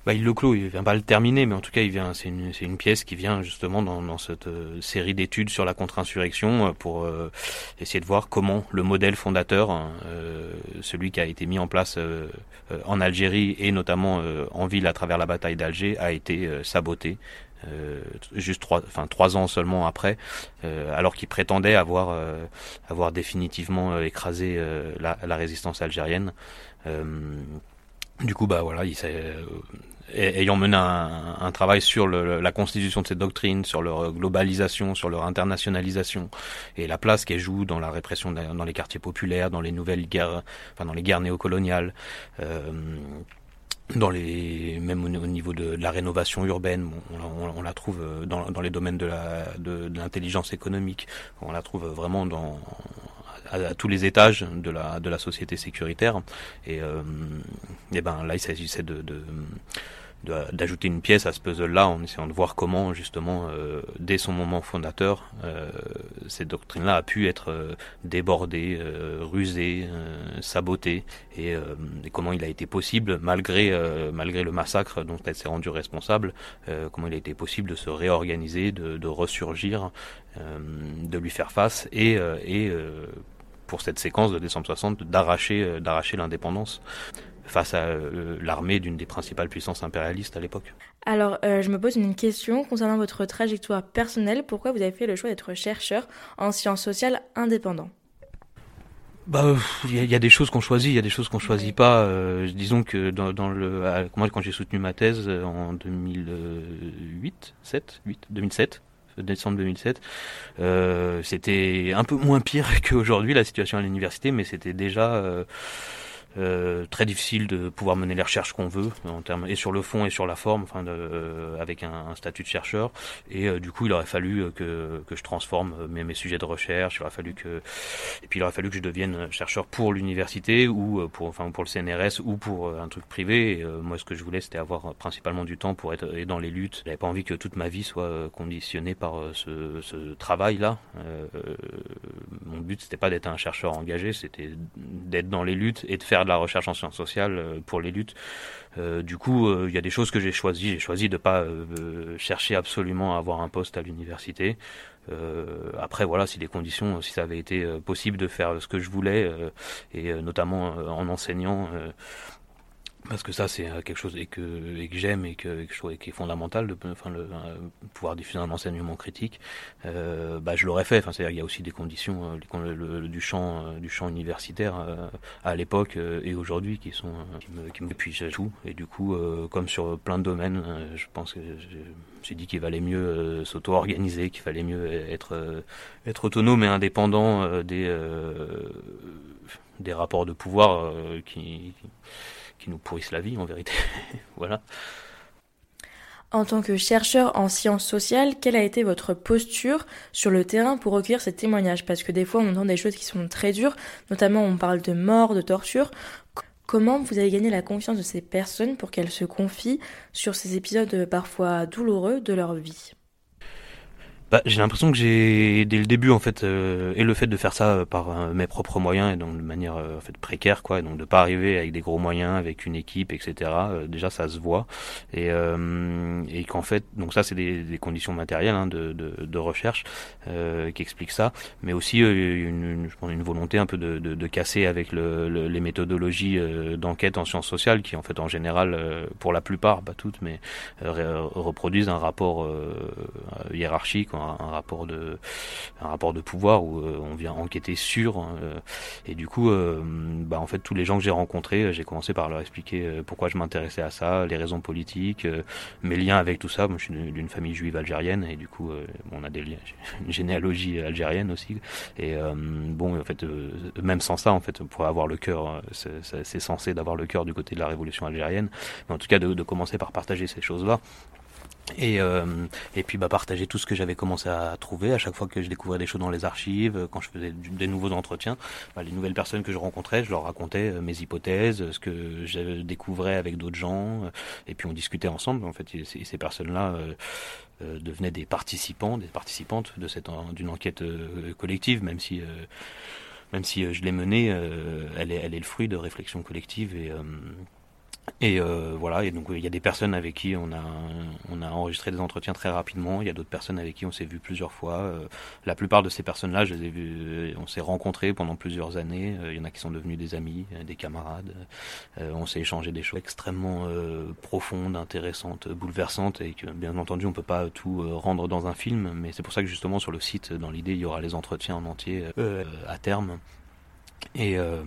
Bah, 0.09 0.15
il 0.15 0.23
le 0.23 0.33
clôt, 0.33 0.55
il 0.55 0.69
vient 0.69 0.81
pas 0.81 0.95
le 0.95 1.03
terminer, 1.03 1.45
mais 1.45 1.53
en 1.53 1.61
tout 1.61 1.69
cas, 1.69 1.81
il 1.81 1.91
vient. 1.91 2.15
C'est 2.15 2.29
une, 2.29 2.77
pièce 2.77 3.03
qui 3.03 3.15
vient 3.15 3.43
justement 3.43 3.83
dans, 3.83 4.17
cette 4.17 4.47
euh, 4.47 4.81
série 4.81 5.13
d'études 5.13 5.51
sur 5.51 5.65
la 5.65 5.75
contre-insurrection 5.75 6.69
euh, 6.69 6.71
pour 6.71 7.03
euh, 7.03 7.31
essayer 7.79 7.99
de 7.99 8.07
voir 8.07 8.27
comment 8.27 8.65
le 8.71 8.81
modèle 8.81 9.15
fondateur, 9.15 9.69
hein, 9.69 9.91
celui 10.81 11.11
qui 11.11 11.19
a 11.19 11.25
été 11.25 11.45
mis 11.45 11.59
en 11.59 11.67
place 11.67 11.99
en 12.85 13.01
Algérie 13.01 13.55
et 13.59 13.71
notamment 13.71 14.23
en 14.51 14.65
ville 14.65 14.87
à 14.87 14.93
travers 14.93 15.19
la 15.19 15.27
bataille 15.27 15.55
d'Alger, 15.55 15.95
a 15.99 16.11
été 16.11 16.49
saboté. 16.63 17.17
juste 18.33 18.63
trois, 19.09 19.37
ans 19.37 19.47
seulement 19.47 19.85
après, 19.85 20.17
alors 20.63 21.13
qu'il 21.13 21.27
prétendait 21.27 21.75
avoir 21.75 22.15
définitivement 23.11 24.01
écrasé 24.01 24.59
la, 24.99 25.19
la, 25.23 25.35
résistance 25.35 25.83
algérienne. 25.83 26.33
Du 28.23 28.35
coup, 28.35 28.47
bah 28.47 28.61
voilà, 28.63 28.83
il 28.83 28.95
ayant 30.13 30.55
mené 30.55 30.77
un, 30.77 31.51
travail 31.51 31.81
sur 31.81 32.07
le, 32.07 32.39
la 32.39 32.51
constitution 32.51 33.01
de 33.01 33.07
cette 33.07 33.17
doctrine, 33.17 33.65
sur 33.65 33.81
leur 33.81 34.11
globalisation, 34.13 34.95
sur 34.95 35.09
leur 35.09 35.25
internationalisation 35.25 36.29
et 36.77 36.87
la 36.87 36.97
place 36.97 37.25
qu'elle 37.25 37.39
joue 37.39 37.65
dans 37.65 37.79
la 37.79 37.91
répression 37.91 38.31
dans 38.31 38.63
les 38.63 38.73
quartiers 38.73 38.99
populaires, 38.99 39.49
dans 39.49 39.61
les 39.61 39.71
nouvelles 39.71 40.07
guerres, 40.07 40.43
enfin 40.73 40.85
dans 40.85 40.93
les 40.93 41.03
guerres 41.03 41.21
néocoloniales. 41.21 41.93
Euh, 42.39 42.71
dans 43.95 44.11
les 44.11 44.79
même 44.79 45.03
au 45.03 45.09
niveau 45.09 45.51
de, 45.53 45.75
la 45.75 45.89
rénovation 45.89 46.45
urbaine, 46.45 46.91
on, 47.11 47.57
on, 47.57 47.61
la 47.63 47.73
trouve 47.73 47.99
dans, 48.27 48.51
dans 48.51 48.61
les 48.61 48.69
domaines 48.69 48.99
de 48.99 49.07
la 49.07 49.45
de, 49.57 49.91
l'intelligence 49.95 50.53
économique, 50.53 51.07
on 51.41 51.51
la 51.51 51.63
trouve 51.63 51.87
vraiment 51.87 52.27
dans 52.27 52.59
à, 53.51 53.73
tous 53.75 53.87
les 53.87 54.05
étages 54.05 54.45
de 54.53 54.69
la 54.69 54.99
de 54.99 55.09
la 55.09 55.19
société 55.19 55.57
sécuritaire. 55.57 56.21
Et, 56.65 56.81
euh, 56.81 57.01
et 57.93 58.01
ben 58.01 58.23
là 58.23 58.35
il 58.35 58.39
s'agissait 58.39 58.83
de, 58.83 59.01
de 59.01 59.21
d'ajouter 60.23 60.87
une 60.89 61.01
pièce 61.01 61.25
à 61.25 61.31
ce 61.31 61.39
puzzle-là 61.39 61.87
en 61.87 62.03
essayant 62.03 62.27
de 62.27 62.33
voir 62.33 62.55
comment 62.55 62.93
justement 62.93 63.47
euh, 63.49 63.81
dès 63.99 64.17
son 64.17 64.33
moment 64.33 64.61
fondateur 64.61 65.31
euh, 65.45 65.71
cette 66.27 66.49
doctrine-là 66.49 66.97
a 66.97 67.01
pu 67.03 67.27
être 67.29 67.51
euh, 67.51 67.75
débordée, 68.03 68.77
euh, 68.81 69.19
rusée, 69.21 69.87
sabotée 70.41 71.05
et, 71.37 71.53
et, 72.03 72.09
comment 72.11 72.33
il 72.33 72.43
a 72.43 72.47
été 72.47 72.65
possible 72.65 73.17
malgré 73.21 73.71
malgré 74.11 74.43
le 74.43 74.51
massacre 74.51 75.03
dont 75.03 75.17
elle 75.25 75.35
s'est 75.35 75.47
rendue 75.47 75.69
responsable, 75.69 76.33
comment 76.91 77.07
il 77.07 77.13
a 77.13 77.17
été 77.17 77.33
possible 77.33 77.69
de 77.69 77.75
se 77.75 77.89
réorganiser, 77.89 78.71
de, 78.71 78.97
de 78.97 79.07
ressurgir, 79.07 79.91
de 80.37 81.17
lui 81.17 81.29
faire 81.29 81.51
face 81.51 81.87
et, 81.91 82.17
et 82.45 82.71
pour 83.69 83.81
cette 83.81 83.99
séquence 83.99 84.31
de 84.31 84.39
décembre 84.39 84.65
60 84.65 85.03
d'arracher 85.03 85.79
d'arracher 85.79 86.17
l'indépendance 86.17 86.81
face 87.49 87.73
à 87.73 87.85
euh, 87.85 88.37
l'armée 88.41 88.79
d'une 88.79 88.95
des 88.95 89.05
principales 89.05 89.49
puissances 89.49 89.83
impérialistes 89.83 90.37
à 90.37 90.39
l'époque. 90.39 90.73
Alors, 91.05 91.39
euh, 91.43 91.61
je 91.61 91.69
me 91.69 91.79
pose 91.79 91.95
une 91.95 92.15
question 92.15 92.63
concernant 92.63 92.97
votre 92.97 93.25
trajectoire 93.25 93.83
personnelle. 93.83 94.43
Pourquoi 94.47 94.71
vous 94.71 94.81
avez 94.81 94.91
fait 94.91 95.07
le 95.07 95.15
choix 95.15 95.29
d'être 95.29 95.53
chercheur 95.53 96.07
en 96.37 96.51
sciences 96.51 96.83
sociales 96.83 97.21
indépendant? 97.35 97.89
Bah, 99.27 99.55
il 99.85 100.05
y, 100.05 100.15
a 100.15 100.19
des 100.19 100.29
choses 100.29 100.49
qu'on 100.49 100.61
choisit, 100.61 100.91
il 100.91 100.95
y 100.95 100.99
a 100.99 101.03
des 101.03 101.09
choses 101.09 101.29
qu'on 101.29 101.37
choisit 101.37 101.75
pas. 101.75 102.01
Euh, 102.01 102.49
disons 102.51 102.81
que 102.81 103.11
dans, 103.11 103.31
dans 103.31 103.49
le, 103.49 104.09
moi 104.15 104.27
quand 104.31 104.41
j'ai 104.41 104.51
soutenu 104.51 104.79
ma 104.79 104.93
thèse 104.93 105.29
en 105.29 105.73
2008, 105.73 107.53
7, 107.61 108.01
8, 108.07 108.27
2007, 108.31 108.81
décembre 109.21 109.57
2007. 109.57 110.01
Euh, 110.59 111.21
c'était 111.23 111.93
un 111.95 112.03
peu 112.03 112.15
moins 112.15 112.39
pire 112.39 112.67
qu'aujourd'hui 112.87 113.33
la 113.33 113.43
situation 113.43 113.77
à 113.77 113.81
l'université, 113.81 114.31
mais 114.31 114.43
c'était 114.43 114.73
déjà 114.73 115.23
euh, 116.37 116.59
euh, 116.79 116.85
très 116.89 117.05
difficile 117.05 117.47
de 117.47 117.69
pouvoir 117.69 117.95
mener 117.95 118.15
les 118.15 118.21
recherches 118.21 118.53
qu'on 118.53 118.67
veut 118.67 118.91
en 119.05 119.21
termes 119.21 119.45
et 119.47 119.55
sur 119.55 119.71
le 119.71 119.81
fond 119.81 120.05
et 120.05 120.09
sur 120.09 120.25
la 120.25 120.35
forme, 120.35 120.63
enfin 120.63 120.85
euh, 120.87 121.59
avec 121.59 121.83
un, 121.83 121.91
un, 122.09 122.15
statut 122.15 122.43
de 122.43 122.47
chercheur. 122.47 122.91
Et 123.29 123.47
euh, 123.47 123.59
du 123.59 123.71
coup, 123.71 123.85
il 123.85 123.93
aurait 123.93 124.05
fallu 124.05 124.51
que, 124.53 125.03
que 125.05 125.15
je 125.15 125.23
transforme 125.23 125.87
mes, 125.87 126.03
mes, 126.03 126.13
sujets 126.13 126.37
de 126.37 126.45
recherche. 126.45 126.97
Il 126.97 127.01
aurait 127.01 127.11
fallu 127.11 127.33
que 127.33 127.61
et 128.23 128.27
puis 128.27 128.39
il 128.39 128.43
aurait 128.43 128.51
fallu 128.51 128.69
que 128.69 128.75
je 128.75 128.81
devienne 128.81 129.31
chercheur 129.31 129.65
pour 129.65 129.93
l'université 129.93 130.67
ou 130.67 131.07
pour 131.09 131.27
enfin 131.27 131.49
pour 131.51 131.63
le 131.63 131.69
CNRS 131.69 132.21
ou 132.23 132.37
pour 132.37 132.69
un 132.79 132.87
truc 132.87 133.05
privé. 133.05 133.59
Et, 133.59 133.63
moi, 133.63 133.97
ce 133.97 134.05
que 134.05 134.15
je 134.15 134.23
voulais, 134.23 134.41
c'était 134.41 134.57
avoir 134.57 134.93
principalement 134.95 135.45
du 135.45 135.57
temps 135.57 135.75
pour 135.75 135.93
être 135.93 136.05
dans 136.25 136.39
les 136.39 136.49
luttes. 136.49 136.83
J'avais 136.85 136.97
pas 136.97 137.07
envie 137.07 137.23
que 137.23 137.33
toute 137.33 137.55
ma 137.55 137.69
vie 137.69 137.83
soit 137.83 138.29
conditionnée 138.31 138.95
par 138.95 139.15
ce, 139.33 139.81
ce 139.81 140.13
travail-là. 140.15 140.77
mon 142.45 142.59
but, 142.59 142.81
c'était 142.81 142.97
pas 142.97 143.09
d'être 143.09 143.27
un 143.27 143.37
chercheur 143.37 143.77
engagé, 143.77 144.13
c'était 144.13 144.49
d'être 144.75 145.29
dans 145.29 145.43
les 145.43 145.55
luttes 145.55 145.85
et 145.87 145.97
de 145.97 146.03
faire 146.03 146.18
de 146.23 146.29
la 146.29 146.37
recherche 146.37 146.67
en 146.67 146.73
sciences 146.73 146.95
sociales 146.95 147.37
euh, 147.37 147.59
pour 147.65 147.81
les 147.81 147.91
luttes. 147.91 148.15
Euh, 148.77 149.01
du 149.01 149.17
coup, 149.17 149.47
euh, 149.47 149.65
il 149.67 149.73
y 149.73 149.77
a 149.77 149.81
des 149.81 149.89
choses 149.89 150.11
que 150.11 150.19
j'ai 150.19 150.31
choisies. 150.31 150.71
J'ai 150.71 150.79
choisi 150.79 151.09
de 151.09 151.17
pas 151.17 151.45
chercher 152.17 152.55
absolument 152.55 153.15
à 153.15 153.19
avoir 153.19 153.41
un 153.41 153.49
poste 153.49 153.77
à 153.77 153.81
l'université. 153.81 154.57
après, 155.79 156.05
voilà, 156.05 156.27
si 156.27 156.37
les 156.39 156.47
conditions, 156.47 157.01
si 157.01 157.11
ça 157.11 157.23
avait 157.23 157.39
été 157.39 157.65
possible 157.83 158.17
de 158.17 158.27
faire 158.27 158.61
ce 158.61 158.67
que 158.67 158.77
je 158.77 158.89
voulais, 158.89 159.31
et 159.93 160.13
notamment 160.21 160.75
en 160.75 161.07
enseignant 161.09 161.67
parce 163.07 163.23
que 163.23 163.31
ça 163.31 163.47
c'est 163.47 163.69
euh, 163.69 163.81
quelque 163.81 163.97
chose 163.97 164.15
et 164.17 164.25
que, 164.25 164.77
et 164.77 164.89
que 164.89 164.97
j'aime 164.97 165.25
et 165.25 165.35
que, 165.35 165.61
et 165.61 165.65
que, 165.67 165.73
je 165.73 165.79
trouve 165.79 165.95
qui 165.97 166.09
est 166.09 166.13
fondamental 166.13 166.67
de 166.67 166.77
enfin, 166.85 167.09
le, 167.09 167.21
euh, 167.21 167.55
pouvoir 167.93 168.15
diffuser 168.15 168.39
un 168.39 168.51
enseignement 168.51 168.95
critique 168.95 169.39
euh, 169.85 170.39
bah, 170.39 170.55
je 170.55 170.65
l'aurais 170.65 170.83
fait. 170.83 170.97
Enfin 170.97 171.11
c'est 171.11 171.23
il 171.29 171.35
y 171.35 171.39
a 171.39 171.43
aussi 171.43 171.63
des 171.63 171.71
conditions 171.71 172.37
euh, 172.53 173.07
du 173.07 173.21
champ 173.21 173.73
du 173.79 173.89
champ 173.89 174.09
universitaire 174.09 174.75
euh, 174.79 175.07
à 175.43 175.55
l'époque 175.55 175.97
et 175.97 176.35
aujourd'hui 176.35 176.77
qui 176.79 176.91
sont 176.91 177.13
qui 177.39 177.51
me 177.51 177.69
qui 177.69 177.83
me 177.83 177.89
puis 177.89 178.17
tout. 178.31 178.51
Et 178.65 178.73
du 178.73 178.85
coup 178.85 179.15
comme 179.49 179.67
sur 179.67 179.97
plein 179.99 180.17
de 180.17 180.23
domaines 180.23 180.63
je 180.95 181.05
pense 181.13 181.33
que 181.33 181.39
j'ai 182.23 182.35
dit 182.35 182.47
qu'il 182.47 182.59
valait 182.59 182.81
mieux 182.81 183.43
s'auto-organiser 183.45 184.29
qu'il 184.29 184.41
fallait 184.41 184.63
mieux 184.63 184.91
être 184.91 185.63
être 186.05 186.25
autonome 186.25 186.63
et 186.63 186.67
indépendant 186.67 187.61
des 187.63 187.95
des 189.79 189.93
rapports 189.93 190.25
de 190.25 190.33
pouvoir 190.33 190.93
qui, 191.25 191.73
qui 191.79 191.89
qui 192.59 192.69
nous 192.69 192.77
pourrissent 192.77 193.11
la 193.11 193.21
vie 193.21 193.37
en 193.37 193.45
vérité. 193.45 193.71
voilà. 194.37 194.61
En 196.31 196.45
tant 196.45 196.61
que 196.61 196.77
chercheur 196.77 197.35
en 197.39 197.49
sciences 197.49 197.85
sociales, 197.85 198.35
quelle 198.39 198.55
a 198.55 198.61
été 198.61 198.83
votre 198.83 199.15
posture 199.15 199.87
sur 200.11 200.29
le 200.29 200.45
terrain 200.45 200.77
pour 200.77 200.93
recueillir 200.93 201.21
ces 201.21 201.33
témoignages? 201.33 201.85
Parce 201.85 202.03
que 202.03 202.11
des 202.11 202.23
fois, 202.23 202.41
on 202.41 202.51
entend 202.51 202.65
des 202.65 202.77
choses 202.77 202.95
qui 202.95 203.05
sont 203.05 203.27
très 203.27 203.51
dures, 203.51 203.75
notamment 204.11 204.43
on 204.43 204.57
parle 204.57 204.81
de 204.81 204.93
mort, 204.93 205.33
de 205.33 205.41
torture. 205.41 205.89
Comment 206.67 206.99
vous 206.99 207.17
avez 207.17 207.31
gagné 207.31 207.49
la 207.49 207.63
confiance 207.63 207.97
de 207.97 208.03
ces 208.03 208.21
personnes 208.21 208.77
pour 208.77 208.91
qu'elles 208.91 209.09
se 209.09 209.25
confient 209.25 209.79
sur 210.13 210.35
ces 210.35 210.55
épisodes 210.55 211.05
parfois 211.05 211.65
douloureux 211.65 212.21
de 212.21 212.33
leur 212.33 212.53
vie? 212.53 212.93
Bah, 214.31 214.41
j'ai 214.45 214.59
l'impression 214.59 214.91
que 214.91 214.97
j'ai 214.97 215.65
dès 215.65 215.77
le 215.77 215.85
début 215.85 216.11
en 216.11 216.19
fait 216.19 216.43
euh, 216.43 216.93
et 216.95 217.03
le 217.03 217.13
fait 217.15 217.25
de 217.25 217.35
faire 217.35 217.53
ça 217.53 217.69
euh, 217.69 217.85
par 217.85 218.09
euh, 218.11 218.33
mes 218.33 218.45
propres 218.45 218.79
moyens 218.79 219.11
et 219.11 219.15
donc 219.15 219.35
de 219.35 219.41
manière 219.41 219.77
euh, 219.77 219.97
en 219.97 220.01
fait 220.01 220.15
précaire 220.17 220.61
quoi, 220.61 220.79
et 220.79 220.81
donc 220.83 220.97
de 220.97 221.05
pas 221.05 221.21
arriver 221.21 221.57
avec 221.57 221.71
des 221.71 221.81
gros 221.81 221.97
moyens, 221.97 222.37
avec 222.37 222.67
une 222.67 222.75
équipe, 222.75 223.11
etc. 223.11 223.51
déjà 223.87 224.09
ça 224.11 224.27
se 224.27 224.37
voit 224.39 224.67
et 225.13 225.29
et 226.29 226.43
qu'en 226.45 226.61
fait 226.61 226.83
donc 226.93 227.13
ça 227.13 227.23
c'est 227.23 227.35
des, 227.35 227.63
des, 227.63 227.77
conditions 227.77 228.13
matérielles 228.13 228.55
hein, 228.55 228.67
de, 228.67 228.93
de, 228.93 229.25
de, 229.25 229.37
recherche 229.37 229.83
qui 230.25 230.81
expliquent 230.81 231.11
ça, 231.11 231.33
mais 231.63 231.73
aussi 231.73 231.99
une, 231.99 232.63
une, 232.63 232.89
je 232.89 232.95
pense 232.97 233.11
une 233.11 233.23
volonté 233.23 233.57
un 233.57 233.65
peu 233.65 233.77
de, 233.77 233.99
de, 233.99 234.15
de 234.15 234.27
casser 234.27 234.65
avec 234.65 234.91
le, 234.91 235.29
le, 235.29 235.47
les 235.47 235.59
méthodologies 235.59 236.39
d'enquête 236.77 237.17
en 237.17 237.25
sciences 237.25 237.47
sociales 237.47 237.81
qui 237.81 237.95
en 237.95 238.01
fait 238.01 238.19
en 238.19 238.27
général 238.27 238.77
pour 239.19 239.33
la 239.33 239.41
plupart 239.41 239.81
pas 239.81 239.93
toutes 239.93 240.21
mais 240.21 240.39
reproduisent 240.81 241.89
un 241.89 241.97
rapport 241.97 242.47
hiérarchique 243.53 244.13
un, 244.19 244.49
rapport 244.49 244.85
de 244.85 245.17
un 245.81 245.87
rapport 245.87 246.13
de 246.13 246.21
pouvoir 246.21 246.63
où 246.63 246.79
euh, 246.79 246.99
on 247.01 247.15
vient 247.15 247.33
enquêter 247.33 247.75
sur 247.75 248.19
euh, 248.19 248.59
et 249.05 249.15
du 249.15 249.27
coup 249.27 249.49
euh, 249.49 249.81
bah 249.83 250.39
en 250.39 250.47
fait 250.47 250.59
tous 250.59 250.73
les 250.73 250.85
gens 250.85 250.97
que 250.97 251.03
j'ai 251.03 251.11
rencontrés 251.11 251.73
j'ai 251.73 251.83
commencé 251.83 252.13
par 252.13 252.29
leur 252.29 252.39
expliquer 252.39 253.01
pourquoi 253.05 253.29
je 253.29 253.37
m'intéressais 253.37 253.81
à 253.81 253.89
ça 253.89 254.25
les 254.25 254.37
raisons 254.37 254.61
politiques 254.61 255.27
mes 255.83 255.95
liens 255.95 256.17
avec 256.17 256.39
tout 256.39 256.49
ça. 256.49 256.67
Moi 256.67 256.77
je 256.77 256.85
suis 256.85 256.93
d'une 256.93 257.29
famille 257.29 257.53
juive 257.53 257.75
algérienne 257.75 258.23
et 258.23 258.35
du 258.35 258.47
coup 258.47 258.71
on 259.11 259.23
a 259.23 259.29
des 259.29 259.41
liens 259.41 259.57
une 260.05 260.11
généalogie 260.11 260.79
algérienne 260.79 261.31
aussi. 261.31 261.57
Et 261.97 262.15
bon 262.69 262.99
en 262.99 263.03
fait 263.03 263.25
même 263.81 264.01
sans 264.01 264.17
ça 264.17 264.31
en 264.31 264.39
fait 264.39 264.63
pour 264.63 264.85
avoir 264.85 265.07
le 265.07 265.17
cœur 265.17 265.61
c'est 265.71 266.39
censé 266.39 266.73
d'avoir 266.73 266.95
le 266.95 267.05
cœur 267.05 267.25
du 267.25 267.33
côté 267.33 267.55
de 267.55 267.59
la 267.59 267.67
révolution 267.67 268.05
algérienne. 268.05 268.49
Mais 268.87 268.95
en 268.95 268.97
tout 268.97 269.07
cas 269.07 269.19
de, 269.19 269.43
commencer 269.43 269.77
par 269.77 269.91
partager 269.91 270.27
ces 270.27 270.41
choses 270.41 270.65
là 270.65 270.79
Et, 271.77 271.99
euh, 271.99 272.25
et 272.75 272.83
puis 272.83 272.97
bah, 272.97 273.09
partager 273.09 273.47
tout 273.47 273.57
ce 273.57 273.65
que 273.65 273.75
j'avais 273.75 273.95
commencé 273.95 274.29
à 274.29 274.55
trouver 274.59 274.93
à 274.93 274.97
chaque 274.97 275.15
fois 275.15 275.27
que 275.27 275.41
je 275.41 275.49
découvrais 275.49 275.77
des 275.77 275.85
choses 275.85 276.01
dans 276.01 276.09
les 276.09 276.25
archives, 276.25 276.87
quand 276.91 277.01
je 277.01 277.09
faisais 277.09 277.31
des 277.31 277.67
nouveaux 277.67 277.91
entretiens, 277.91 278.37
bah, 278.75 278.83
les 278.83 278.91
nouvelles 278.91 279.13
personnes 279.13 279.43
que 279.43 279.51
je 279.51 279.57
rencontrais, 279.57 280.03
je 280.03 280.09
leur 280.09 280.23
racontais 280.23 280.71
euh, 280.71 280.81
mes 280.81 280.99
hypothèses, 281.01 281.71
ce 281.71 281.79
que 281.79 282.25
je 282.25 282.61
découvrais 282.61 283.15
avec 283.15 283.37
d'autres 283.37 283.57
gens, 283.57 284.03
euh, 284.03 284.09
et 284.47 284.55
puis 284.55 284.67
on 284.67 284.73
discutait 284.73 285.07
ensemble. 285.07 285.45
En 285.45 285.53
fait, 285.53 285.67
ces, 285.85 286.03
ces 286.03 286.17
personnes-là 286.17 286.75
euh, 287.61 287.79
devenaient 287.79 288.11
des 288.11 288.25
participants, 288.25 288.97
des 288.97 289.07
participantes 289.07 289.77
de 289.77 289.87
cette 289.87 290.09
d'une 290.33 290.49
enquête 290.49 290.83
collective, 291.37 291.83
même 291.83 291.99
si 291.99 292.21
même 293.33 293.43
si 293.43 293.73
je 293.73 293.83
l'ai 293.83 293.91
menée, 293.91 294.27
elle 294.97 295.11
est 295.11 295.15
elle 295.17 295.33
est 295.35 295.39
le 295.39 295.45
fruit 295.45 295.67
de 295.67 295.75
réflexions 295.75 296.23
collectives 296.23 296.75
et 296.75 296.91
et 298.21 298.39
euh, 298.39 298.75
voilà, 298.77 299.03
et 299.03 299.11
donc 299.11 299.27
il 299.29 299.39
y 299.39 299.47
a 299.47 299.49
des 299.49 299.59
personnes 299.59 299.93
avec 299.93 300.15
qui 300.15 300.35
on 300.35 300.51
a 300.51 300.63
on 301.31 301.41
a 301.41 301.49
enregistré 301.49 301.91
des 301.91 301.99
entretiens 301.99 302.33
très 302.33 302.49
rapidement. 302.49 303.01
Il 303.01 303.07
y 303.07 303.09
a 303.09 303.13
d'autres 303.13 303.29
personnes 303.29 303.59
avec 303.59 303.75
qui 303.75 303.85
on 303.85 303.91
s'est 303.91 304.05
vu 304.05 304.19
plusieurs 304.19 304.51
fois. 304.51 304.77
Euh, 304.77 305.07
la 305.45 305.55
plupart 305.55 305.83
de 305.83 305.89
ces 305.89 306.03
personnes-là, 306.03 306.45
je 306.45 306.53
les 306.53 306.65
ai 306.65 306.69
vues, 306.69 307.35
on 307.37 307.47
s'est 307.47 307.61
rencontrés 307.61 308.13
pendant 308.13 308.35
plusieurs 308.35 308.77
années. 308.77 309.17
Euh, 309.21 309.33
il 309.33 309.37
y 309.37 309.41
en 309.41 309.45
a 309.45 309.51
qui 309.51 309.59
sont 309.59 309.71
devenus 309.71 309.97
des 309.97 310.15
amis, 310.15 310.45
des 310.65 310.75
camarades. 310.75 311.33
on 311.99 312.25
s'est 312.25 312.39
échangé 312.41 312.71
des 312.71 312.83
choses 312.83 312.99
extrêmement 312.99 313.67
profondes, 314.21 314.75
intéressantes, 314.75 315.47
bouleversantes, 315.49 316.21
et 316.21 316.33
que 316.33 316.47
bien 316.51 316.77
entendu 316.77 317.05
on 317.05 317.13
peut 317.13 317.21
pas 317.21 317.49
tout 317.49 317.99
rendre 317.99 318.27
dans 318.27 318.47
un 318.47 318.53
film, 318.53 318.91
mais 318.93 319.11
c'est 319.11 319.23
pour 319.23 319.33
ça 319.33 319.41
que 319.41 319.47
justement 319.47 319.79
sur 319.79 319.91
le 319.91 319.99
site, 319.99 320.33
dans 320.33 320.51
l'idée, 320.51 320.73
il 320.73 320.79
y 320.79 320.85
aura 320.85 321.01
les 321.01 321.15
entretiens 321.15 321.55
en 321.55 321.65
entier 321.65 322.05
à 322.67 322.77
terme. 322.77 323.19
Et, 324.15 324.37
euh, 324.37 324.63